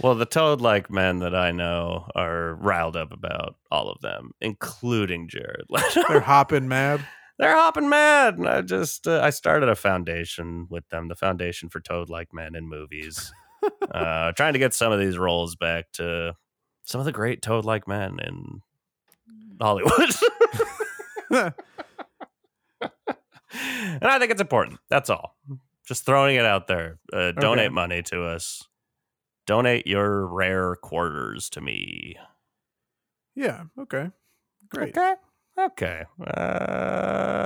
[0.00, 5.28] Well, the toad-like men that I know are riled up about all of them, including
[5.28, 6.02] Jared Leto.
[6.08, 7.04] They're hopping mad.
[7.38, 8.38] They're hopping mad.
[8.38, 12.54] And I just uh, I started a foundation with them, the Foundation for Toad-like Men
[12.54, 13.32] in Movies,
[13.90, 16.34] uh, trying to get some of these roles back to
[16.84, 18.60] some of the great toad-like men in
[19.60, 20.10] Hollywood.
[21.30, 21.54] and
[24.02, 24.78] I think it's important.
[24.88, 25.36] That's all.
[25.86, 26.98] Just throwing it out there.
[27.12, 27.74] Uh, donate Okay.
[27.74, 28.62] money to us.
[29.46, 32.16] Donate your rare quarters to me.
[33.34, 33.64] yeah.
[33.78, 34.10] Okay.
[34.68, 34.96] Great.
[34.96, 35.14] Okay.
[35.58, 36.04] Okay.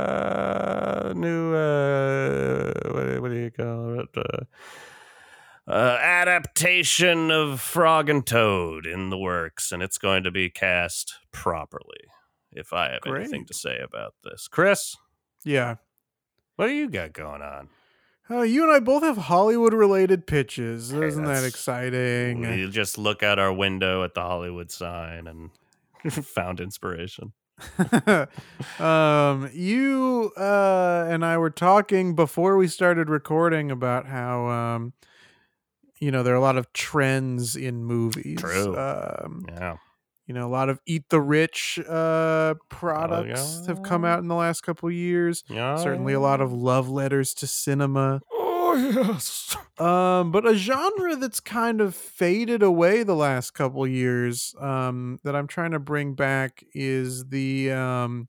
[0.06, 4.08] Uh, new, uh, what, what do you call it?
[4.16, 4.44] Uh,
[5.68, 11.14] uh, adaptation of Frog and Toad in the works, and it's going to be cast
[11.32, 12.04] properly.
[12.52, 14.96] If I have anything to say about this, Chris,
[15.44, 15.76] Yeah.
[16.54, 17.68] what do you got going on?
[18.28, 20.90] Uh, you and I both have Hollywood related pitches.
[20.90, 22.40] Hey, Isn't that exciting?
[22.40, 25.50] We just look out our window at the Hollywood sign and
[26.24, 27.32] found inspiration.
[28.78, 34.92] um, you uh, and I were talking before we started recording about how um,
[35.98, 38.40] you know there are a lot of trends in movies.
[38.40, 38.76] True.
[38.76, 39.76] Um, Yeah.
[40.26, 44.34] You know, a lot of eat the rich uh, products have come out in the
[44.34, 45.44] last couple years.
[45.48, 45.76] Yeah.
[45.76, 48.20] Certainly, a lot of love letters to cinema.
[48.32, 49.56] Oh yes.
[49.78, 55.36] Um, but a genre that's kind of faded away the last couple years um, that
[55.36, 58.26] I'm trying to bring back is the um,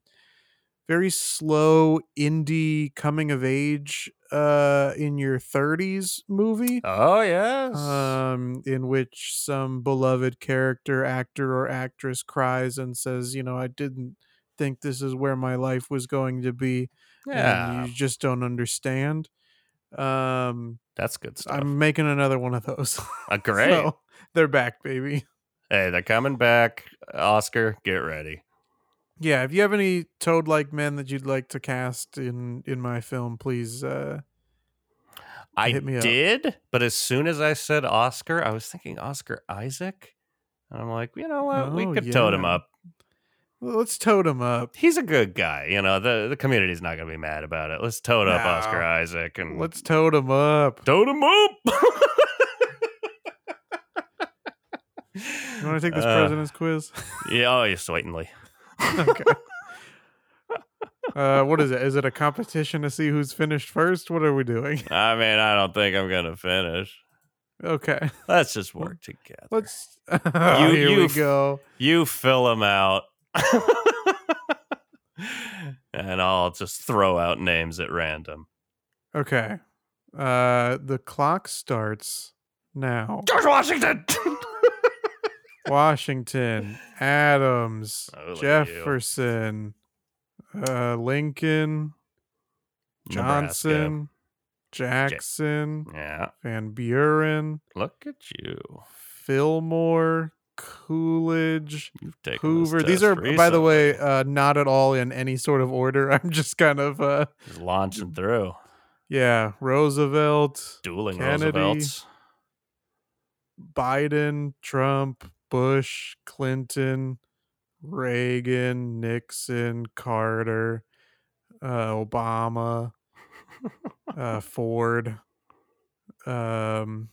[0.88, 6.80] very slow indie coming of age uh, in your 30s movie.
[6.84, 7.76] Oh yes.
[7.76, 13.68] Um, in which some beloved character, actor, or actress cries and says, You know, I
[13.68, 14.16] didn't
[14.56, 16.90] think this is where my life was going to be.
[17.26, 17.80] yeah.
[17.80, 19.28] And you just don't understand.
[19.96, 21.60] Um, That's good stuff.
[21.60, 23.00] I'm making another one of those.
[23.30, 23.70] Uh, great.
[23.70, 23.98] So,
[24.34, 25.24] they're back, baby.
[25.70, 26.84] Hey, they're coming back.
[27.14, 28.42] Oscar, get ready.
[29.20, 33.00] Yeah, if you have any toad-like men that you'd like to cast in in my
[33.00, 33.82] film, please.
[33.82, 34.20] Uh,
[35.56, 36.02] I Hit me up.
[36.02, 40.14] did, but as soon as I said Oscar, I was thinking Oscar Isaac.
[40.70, 41.72] And I'm like, you know what?
[41.72, 42.68] we Oh, could tote him up.
[43.60, 44.76] Well, let's tote him up.
[44.76, 45.66] He's a good guy.
[45.68, 47.82] You know, the, the community's not going to be mad about it.
[47.82, 50.84] Let's tote up Oscar Isaac and Let's tote him up.
[50.84, 51.50] tote him up.
[55.14, 56.92] You want to take this Uh, president's quiz?
[57.32, 58.30] yeah, oh, you're sweatingly.
[58.80, 59.24] Okay.
[61.16, 61.80] Uh, what is it?
[61.82, 64.10] Is it a competition to see who's finished first?
[64.10, 64.82] What are we doing?
[64.90, 66.96] I mean, I don't think I'm going to finish.
[67.64, 69.48] Okay, Let's just work together.
[69.50, 69.98] let's.
[70.10, 70.20] You-
[70.76, 71.60] here you we go.
[71.78, 73.02] You fill them out.
[75.92, 78.46] and I'll just throw out names at random.
[79.14, 79.56] Okay,
[80.16, 82.32] uh, the clock starts
[82.74, 83.22] now.
[83.26, 84.04] George Washington.
[85.70, 88.74] Washington, Adams, Oh, look at you.
[88.74, 89.74] Jefferson,
[90.54, 91.94] uh, Lincoln,
[93.08, 93.68] Nebraska.
[93.68, 94.08] Johnson,
[94.72, 96.30] Jackson, Yeah.
[96.42, 98.56] Van Buren, Look at you.
[98.88, 101.92] Fillmore, Coolidge,
[102.40, 102.82] Hoover.
[102.82, 106.10] These are, by the way, uh, not at all in any sort of order.
[106.12, 108.52] I'm just kind of, uh, Just launching through.
[109.08, 111.58] yeah, Roosevelt, Dueling Kennedy.
[111.58, 112.06] Roosevelts.
[113.74, 117.18] Biden, Trump, Bush, Clinton,
[117.82, 120.84] Reagan, Nixon, Carter,
[121.62, 122.92] uh, Obama,
[124.16, 125.18] uh, Ford,
[126.26, 127.10] um,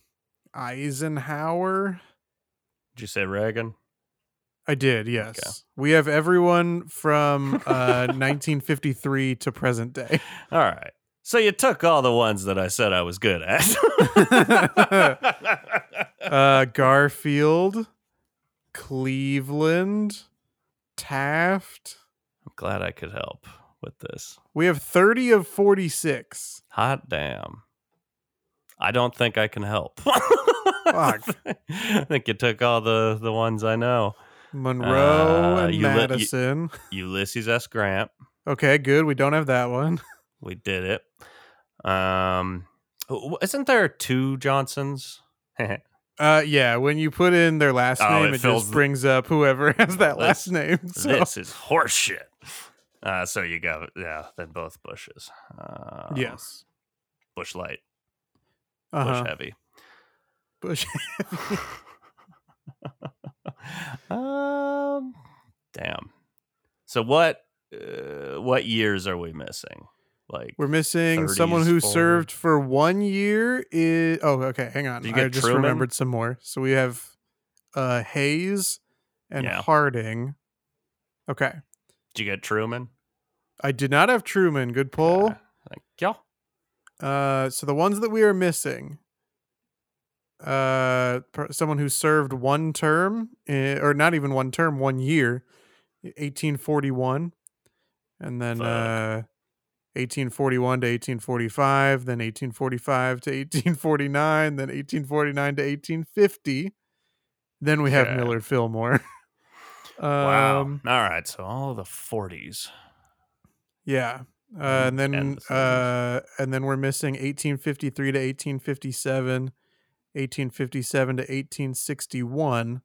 [0.54, 2.00] Eisenhower.
[2.94, 3.74] Did you say Reagan?
[4.68, 5.64] I did, yes.
[5.76, 10.20] We have everyone from uh, 1953 to present day.
[10.50, 10.90] All right.
[11.22, 13.76] So you took all the ones that I said I was good at.
[16.22, 17.86] Uh, Garfield,
[18.76, 20.22] Cleveland,
[20.96, 21.96] Taft.
[22.46, 23.46] I'm glad I could help
[23.82, 24.38] with this.
[24.54, 26.62] We have 30 of 46.
[26.70, 27.62] Hot damn.
[28.78, 30.00] I don't think I can help.
[30.00, 30.22] Fuck.
[31.70, 34.12] I think you took all the, the ones I know.
[34.52, 36.70] Monroe Uh, and you li- you- Madison.
[36.92, 37.66] Ulysses S.
[37.66, 38.10] Grant.
[38.46, 39.04] okay, good.
[39.06, 40.00] We don't have that one.
[40.38, 41.02] We did it.
[41.90, 42.66] Um,
[43.40, 45.22] isn't there two Johnsons?
[46.18, 49.04] Uh, yeah, when you put in their last Oh, name, it it, just the- brings
[49.04, 50.78] up whoever has that last name.
[50.94, 52.24] So, This is horseshit.
[53.02, 55.30] Uh, so you go, yeah, then both Bushes.
[55.56, 56.64] Uh, yes.
[57.36, 57.80] Bush light,
[58.92, 59.22] Uh-huh.
[59.22, 59.54] Bush heavy.
[60.62, 60.86] Bush.
[64.10, 65.14] um,
[65.74, 66.10] damn.
[66.86, 67.42] So what?
[67.74, 69.86] Uh, what years are we missing?
[70.28, 71.92] Like, We're missing someone who forward.
[71.94, 73.64] served for one year.
[73.70, 74.70] Is oh, okay.
[74.74, 75.06] Hang on.
[75.06, 75.62] I just Truman?
[75.62, 76.38] remembered some more.
[76.40, 77.04] So we have
[77.74, 78.80] uh Hayes
[79.30, 79.62] and Yeah.
[79.62, 80.34] Harding.
[81.28, 81.52] Okay.
[82.14, 82.88] did you get Truman?
[83.62, 84.72] I did not have Truman.
[84.72, 85.28] Good pull.
[85.28, 85.36] Yeah.
[85.68, 87.06] Thank you.
[87.08, 88.98] Uh, so the ones that we are missing,
[90.42, 91.20] uh,
[91.50, 95.44] someone who served one term, eh, or not even one term, one year,
[96.02, 97.32] 1841,
[98.20, 98.66] and then Fuck.
[98.66, 99.22] uh,
[99.96, 106.72] 1841 to 1845, then 1845 to 1849, then 1849 to 1850.
[107.60, 108.16] Then we have Okay.
[108.16, 109.00] Millard Fillmore.
[109.98, 110.60] Wow.
[110.60, 111.26] Um, All right.
[111.26, 112.68] So all the 40s.
[113.86, 114.24] Yeah.
[114.54, 119.52] Uh, And- and then and the uh, and then we're missing 1853 to 1857,
[120.12, 122.82] 1857 to 1861.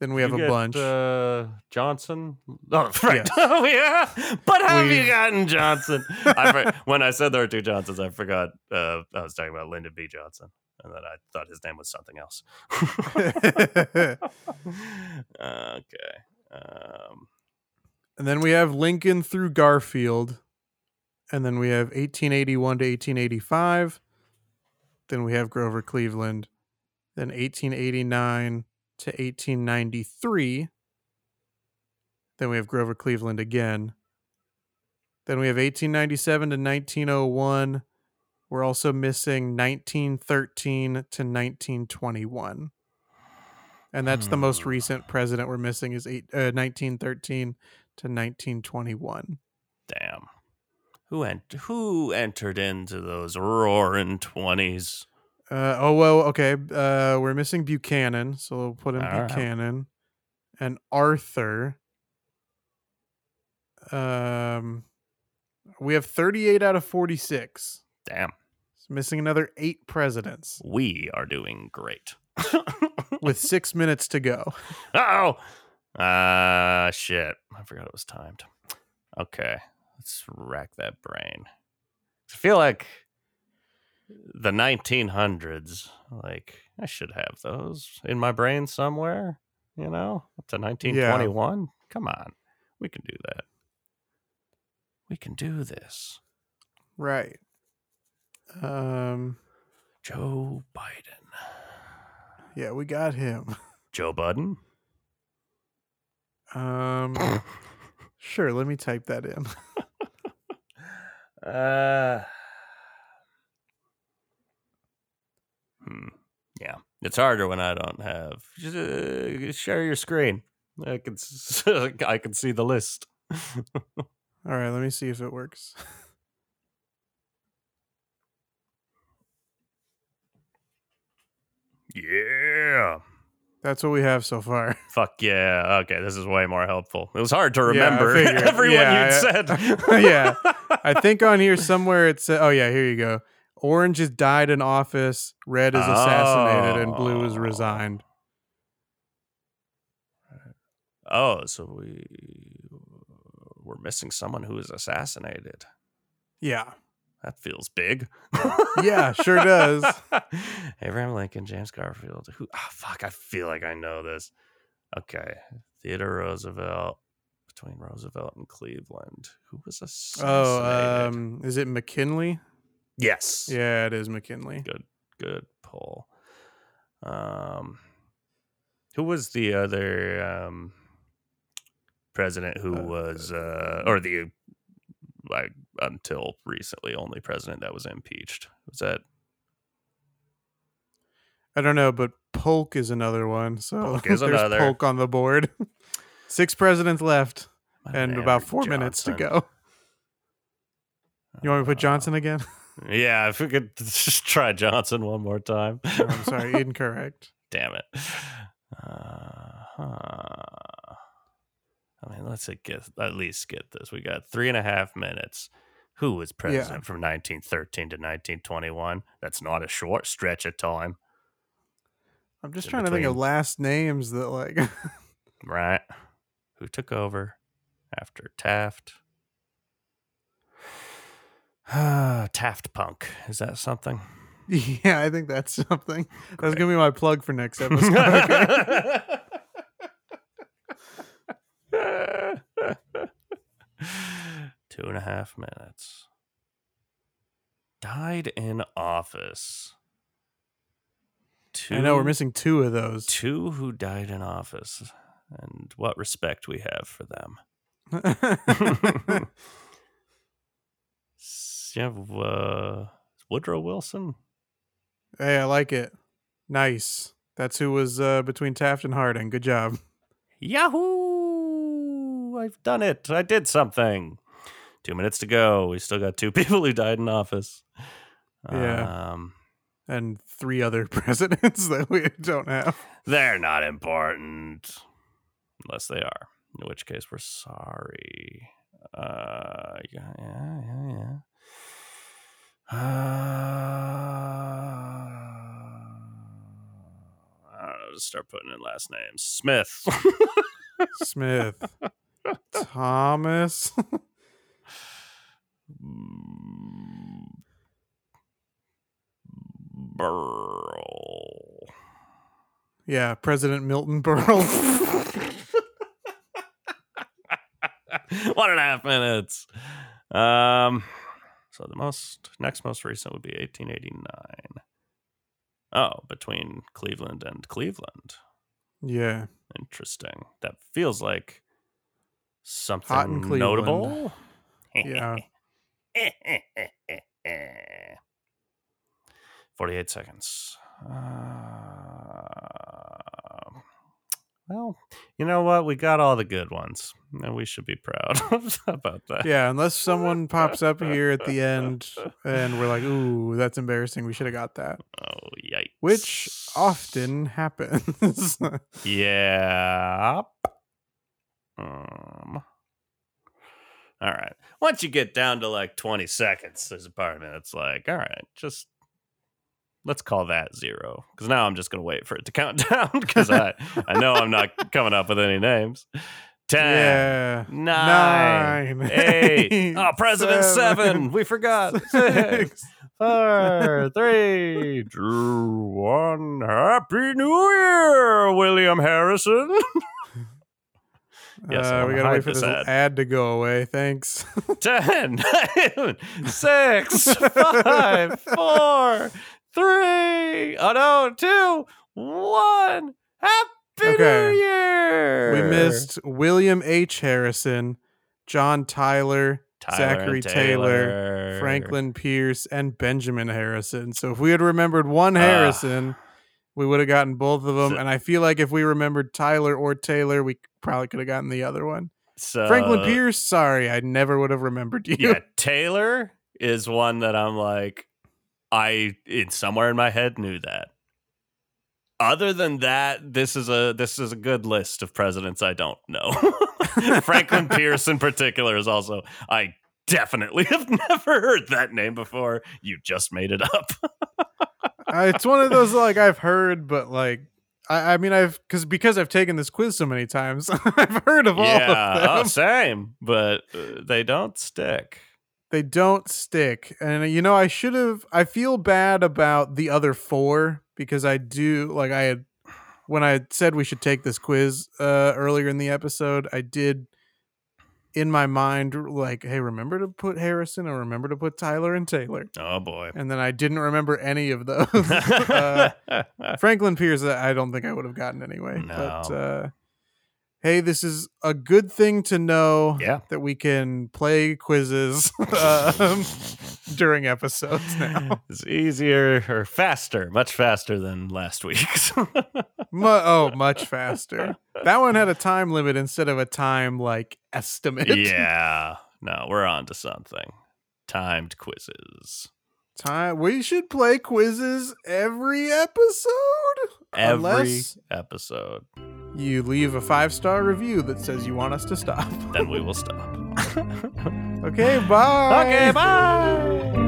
[0.00, 0.76] Then we have You a get, bunch.
[0.76, 2.38] Uh, Johnson.
[2.72, 3.16] Oh, right.
[3.26, 3.30] Yes.
[3.36, 4.36] Oh, yeah.
[4.46, 6.04] But have you We've- gotten Johnson?
[6.24, 8.50] I, for- when I said there were two Johnsons, I forgot.
[8.72, 10.08] Uh, I was talking about Lyndon B.
[10.08, 10.48] Johnson,
[10.82, 12.42] and then I thought his name was something else.
[15.40, 16.14] okay.
[16.52, 17.28] Um,
[18.18, 20.38] and then we have Lincoln through Garfield.
[21.32, 24.00] And then we have 1881 to 1885.
[25.08, 26.48] Then we have Grover Cleveland.
[27.16, 28.64] Then 1889
[29.00, 30.68] to 1893.
[32.38, 33.94] Then we have Grover Cleveland again.
[35.26, 37.82] Then we have 1897 to 1901.
[38.48, 42.70] We're also missing 1913 to 1921.
[43.92, 44.68] And that's the most Hmm.
[44.70, 47.56] recent president we're missing is eight, uh, 1913
[47.96, 49.38] to 1921.
[49.88, 50.26] damn.
[51.06, 55.06] Who ent- Who entered into those roaring twenties?
[55.50, 56.52] Uh, oh well, okay.
[56.52, 59.26] Uh, we're missing Buchanan, so we'll put in All right.
[59.28, 59.86] Buchanan
[60.60, 61.76] and Arthur.
[63.90, 64.84] Um,
[65.80, 67.82] we have thirty-eight out of forty-six.
[68.06, 68.30] Damn.
[68.76, 72.14] it's missing another eight presidents We are doing great.
[73.22, 74.52] with six minutes to go.
[74.94, 75.36] Oh,
[76.00, 77.34] uh, shit.
[77.56, 78.44] I forgot it was timed.
[79.18, 79.56] Okay,
[79.98, 81.44] let's rack that brain.
[82.32, 82.86] I feel like
[84.34, 89.38] the 1900s, like, I should have those in my brain somewhere.
[89.76, 91.68] You know, up to 1921.
[91.88, 92.32] Come on,
[92.80, 93.44] we can do that.
[95.08, 96.20] We can do this.
[96.96, 97.38] Right.
[98.62, 99.38] Um.
[100.02, 101.26] Joe Biden.
[102.56, 103.56] Yeah, we got him.
[103.92, 104.56] Joe Budden.
[106.54, 107.16] Um.
[108.18, 108.52] sure.
[108.52, 109.46] Let me type that in.
[111.42, 112.20] Uh.
[115.90, 116.08] Hmm.
[116.60, 118.42] Yeah, it's harder when I don't have.
[118.58, 120.42] Just, uh, share your screen.
[120.84, 121.16] I can
[122.06, 123.06] I can see the list.
[123.32, 124.06] All
[124.44, 124.70] right.
[124.70, 125.74] Let me see if it works.
[131.94, 132.98] yeah.
[133.62, 134.76] That's what we have so far.
[134.90, 135.80] Fuck yeah.
[135.82, 137.10] Okay, this is way more helpful.
[137.14, 138.42] It was hard to remember figured.
[138.42, 140.02] everyone Yeah, you'd I- said.
[140.02, 140.34] Yeah.
[140.82, 143.20] I think on here somewhere it said, "Oh yeah, here you go."
[143.62, 147.40] Orange is died in office, red is assassinated, and blue is Oh.
[147.40, 148.02] resigned.
[151.10, 152.04] Oh, so we
[153.62, 155.64] we're missing someone who was assassinated.
[156.40, 156.72] Yeah.
[157.22, 158.08] That feels big.
[158.82, 159.84] Yeah, sure does.
[160.82, 162.28] Abraham Lincoln, James Garfield.
[162.36, 162.48] Who?
[162.54, 163.04] Oh, fuck!
[163.04, 164.32] I feel like I know this.
[164.98, 165.34] Okay,
[165.82, 166.98] Theodore Roosevelt.
[167.46, 170.30] Between Roosevelt and Cleveland, who was assassinated?
[170.46, 172.38] Oh, um, is it McKinley?
[173.00, 173.48] Yes.
[173.50, 174.60] Yeah, it is McKinley.
[174.60, 174.84] Good.
[175.18, 176.06] Good pull.
[177.02, 177.78] Um,
[178.96, 180.72] who was the other um
[182.14, 184.30] president who Uh, was uh or the
[185.28, 188.48] like until recently only president that was impeached?
[188.68, 189.00] Was that
[191.56, 193.58] I don't know, but Polk is another one.
[193.58, 194.58] So Polk is there's another.
[194.58, 195.50] Polk on the board.
[196.28, 197.48] Six presidents left,
[197.84, 199.44] have and about four minutes to go.
[201.42, 202.40] You want me to put Uh, Johnson again?
[202.88, 205.80] Yeah, if we could just try Johnson one more time.
[205.98, 207.32] No, I'm sorry, incorrect.
[207.50, 207.84] Damn it.
[207.94, 210.94] Uh, huh.
[212.02, 213.92] I mean, let's get at least get this.
[213.92, 215.50] We got three and a half minutes.
[215.94, 219.02] Who was president from 1913 to 1921?
[219.20, 220.96] That's not a short stretch of time,
[222.42, 224.58] I'm just In trying to think of last names that like.
[225.44, 225.82] right?
[226.56, 227.34] Who took over
[227.98, 228.94] after Taft?
[231.72, 233.08] Ah, Taft Punk.
[233.28, 234.00] Is that something?
[234.48, 236.06] yeah, I think that's something.
[236.38, 237.92] That's gonna be my plug for next episode.
[244.68, 246.08] Two and a half minutes.
[247.80, 249.74] Died in office.
[251.52, 253.06] Two, I know we're missing two of those.
[253.06, 254.92] two who died in office,
[255.30, 257.38] and what respect we have for them.
[261.70, 262.84] S- You have uh,
[263.30, 264.14] Woodrow Wilson.
[265.18, 265.92] hey, I like it.
[266.48, 267.12] Nice.
[267.36, 269.30] That's who was uh, between Taft and Harding.
[269.30, 269.78] Good job.
[270.40, 272.36] Yahoo!
[272.38, 273.08] I've done it.
[273.10, 274.18] I did something.
[274.82, 275.68] Two minutes to go.
[275.68, 277.62] We still got two people who died in office.
[278.50, 279.10] Yeah.
[279.12, 279.34] Um,
[279.88, 282.76] And three other presidents that we don't have.
[283.06, 284.70] they're not important.
[285.68, 286.28] Unless they are.
[286.60, 288.48] In which case, we're sorry.
[288.94, 290.96] Uh, yeah, yeah, yeah, yeah.
[291.02, 292.78] Uh, I don't know,
[297.94, 299.22] just start putting in last names.
[299.22, 299.86] Smith.
[301.02, 301.56] Smith.
[302.52, 303.72] Thomas.
[309.96, 311.68] Burl.
[312.86, 314.42] yeah, President Milton Berle.
[318.34, 319.46] One and a half minutes.
[320.10, 320.82] Um,
[321.60, 324.62] so the most next most recent would be 1889.
[325.72, 328.14] Oh, between Cleveland and Cleveland.
[328.82, 329.26] yeah.
[329.58, 330.26] Interesting.
[330.42, 331.42] That feels like
[332.44, 333.40] something Hot in Cleveland.
[333.40, 334.12] notable.
[334.74, 335.16] Yeah.
[339.56, 340.56] 48 seconds.
[340.88, 342.59] Uh,
[344.50, 344.76] well,
[345.16, 345.64] you know what?
[345.64, 348.20] We got all the good ones, and we should be proud
[348.66, 349.24] about that.
[349.24, 351.88] Yeah, unless someone pops up here at the end
[352.24, 354.04] and we're like, ooh, that's embarrassing.
[354.04, 354.80] We should have got that.
[355.00, 355.70] Oh, yikes.
[355.78, 358.36] Which often happens.
[358.84, 360.22] Yeah.
[361.56, 362.42] Um.
[364.02, 364.32] All right.
[364.60, 367.88] Once you get down to like 20 seconds, there's a part of me that's like,
[367.88, 368.66] all right, just
[369.84, 371.04] let's call that zero.
[371.14, 373.54] Because now I'm just going to wait for it to count down because I,
[373.88, 375.86] I know I'm not coming up with any names.
[376.48, 377.44] ten, yeah.
[377.50, 379.74] nine, Nine, eight.
[379.76, 381.12] Oh, President seven, seven.
[381.12, 381.80] We forgot.
[381.88, 382.62] Six,
[382.98, 386.40] four, three, two, one.
[386.46, 389.56] Happy New Year, William Harrison.
[391.50, 392.68] Yes, uh, we gotta wait for this this ad.
[392.68, 392.96] ad.
[392.96, 393.64] to go away.
[393.64, 394.26] Thanks.
[394.60, 395.14] Ten,
[395.76, 395.96] nine,
[396.26, 399.10] six, five, four,
[399.54, 400.56] three.
[400.56, 402.94] Oh no, two, one.
[403.18, 403.48] Happy
[403.82, 404.30] Okay.
[404.32, 405.32] New Year.
[405.32, 407.00] we missed William H.
[407.00, 407.78] Harrison,
[408.26, 413.92] John Tyler, Tyler Zachary and Taylor, Franklin Pierce, and Benjamin Harrison.
[413.94, 415.20] So if we had remembered one Ah.
[415.20, 415.96] Harrison,
[416.54, 417.70] we would have gotten both of them.
[417.72, 421.06] So- and I feel like if we remembered Tyler or Taylor, we probably could have
[421.06, 421.90] gotten the other one.
[422.18, 424.96] So, Franklin Pierce, sorry, I never would have remembered you.
[424.98, 427.86] Yeah, Taylor is one that I'm like,
[428.52, 430.68] I in somewhere in my head knew that.
[431.98, 435.78] Other than that, this is a this is a good list of presidents I don't
[435.88, 436.12] know.
[437.02, 439.54] Franklin Pierce in particular is also I
[439.86, 442.42] definitely have never heard that name before.
[442.62, 443.72] You just made it up.
[444.86, 447.20] Uh, it's one of those like I've heard, but like
[447.68, 451.26] I, I mean I've because because I've taken this quiz so many times, I've heard
[451.26, 452.08] of all yeah, of them.
[452.10, 455.00] oh, same, but uh, they don't stick.
[455.50, 459.92] They don't stick and you know i should have i feel bad about the other
[459.94, 462.24] four because i do like i had
[462.86, 466.86] when i said we should take this quiz uh earlier in the episode i did
[467.92, 471.88] in my mind like hey remember to put harrison or remember to put tyler and
[471.88, 472.92] taylor Oh boy.
[472.94, 475.70] and then i didn't remember any of those uh,
[476.38, 479.16] franklin pierce i don't think i would have gotten anyway but No.
[479.16, 479.48] uh
[480.42, 483.00] hey this is a good thing to know yeah.
[483.08, 486.04] that we can play quizzes um,
[486.76, 488.22] during episodes now.
[488.30, 491.94] It's easier or faster, much faster than last week's.
[492.72, 494.36] Mu- oh, much faster.
[494.64, 497.88] That one had a time limit instead of a time like estimate.
[497.88, 498.76] yeah.
[499.02, 500.32] No, we're on to something.
[500.86, 502.28] Timed quizzes.
[502.80, 503.18] Time.
[503.18, 506.10] We should play quizzes every episode.
[506.94, 508.64] Every Unless episode.
[509.14, 512.08] you leave a five star review that says you want us to stop.
[512.32, 512.96] Then we will stop.
[514.44, 515.44] Okay, bye.
[515.44, 516.86] okay, bye.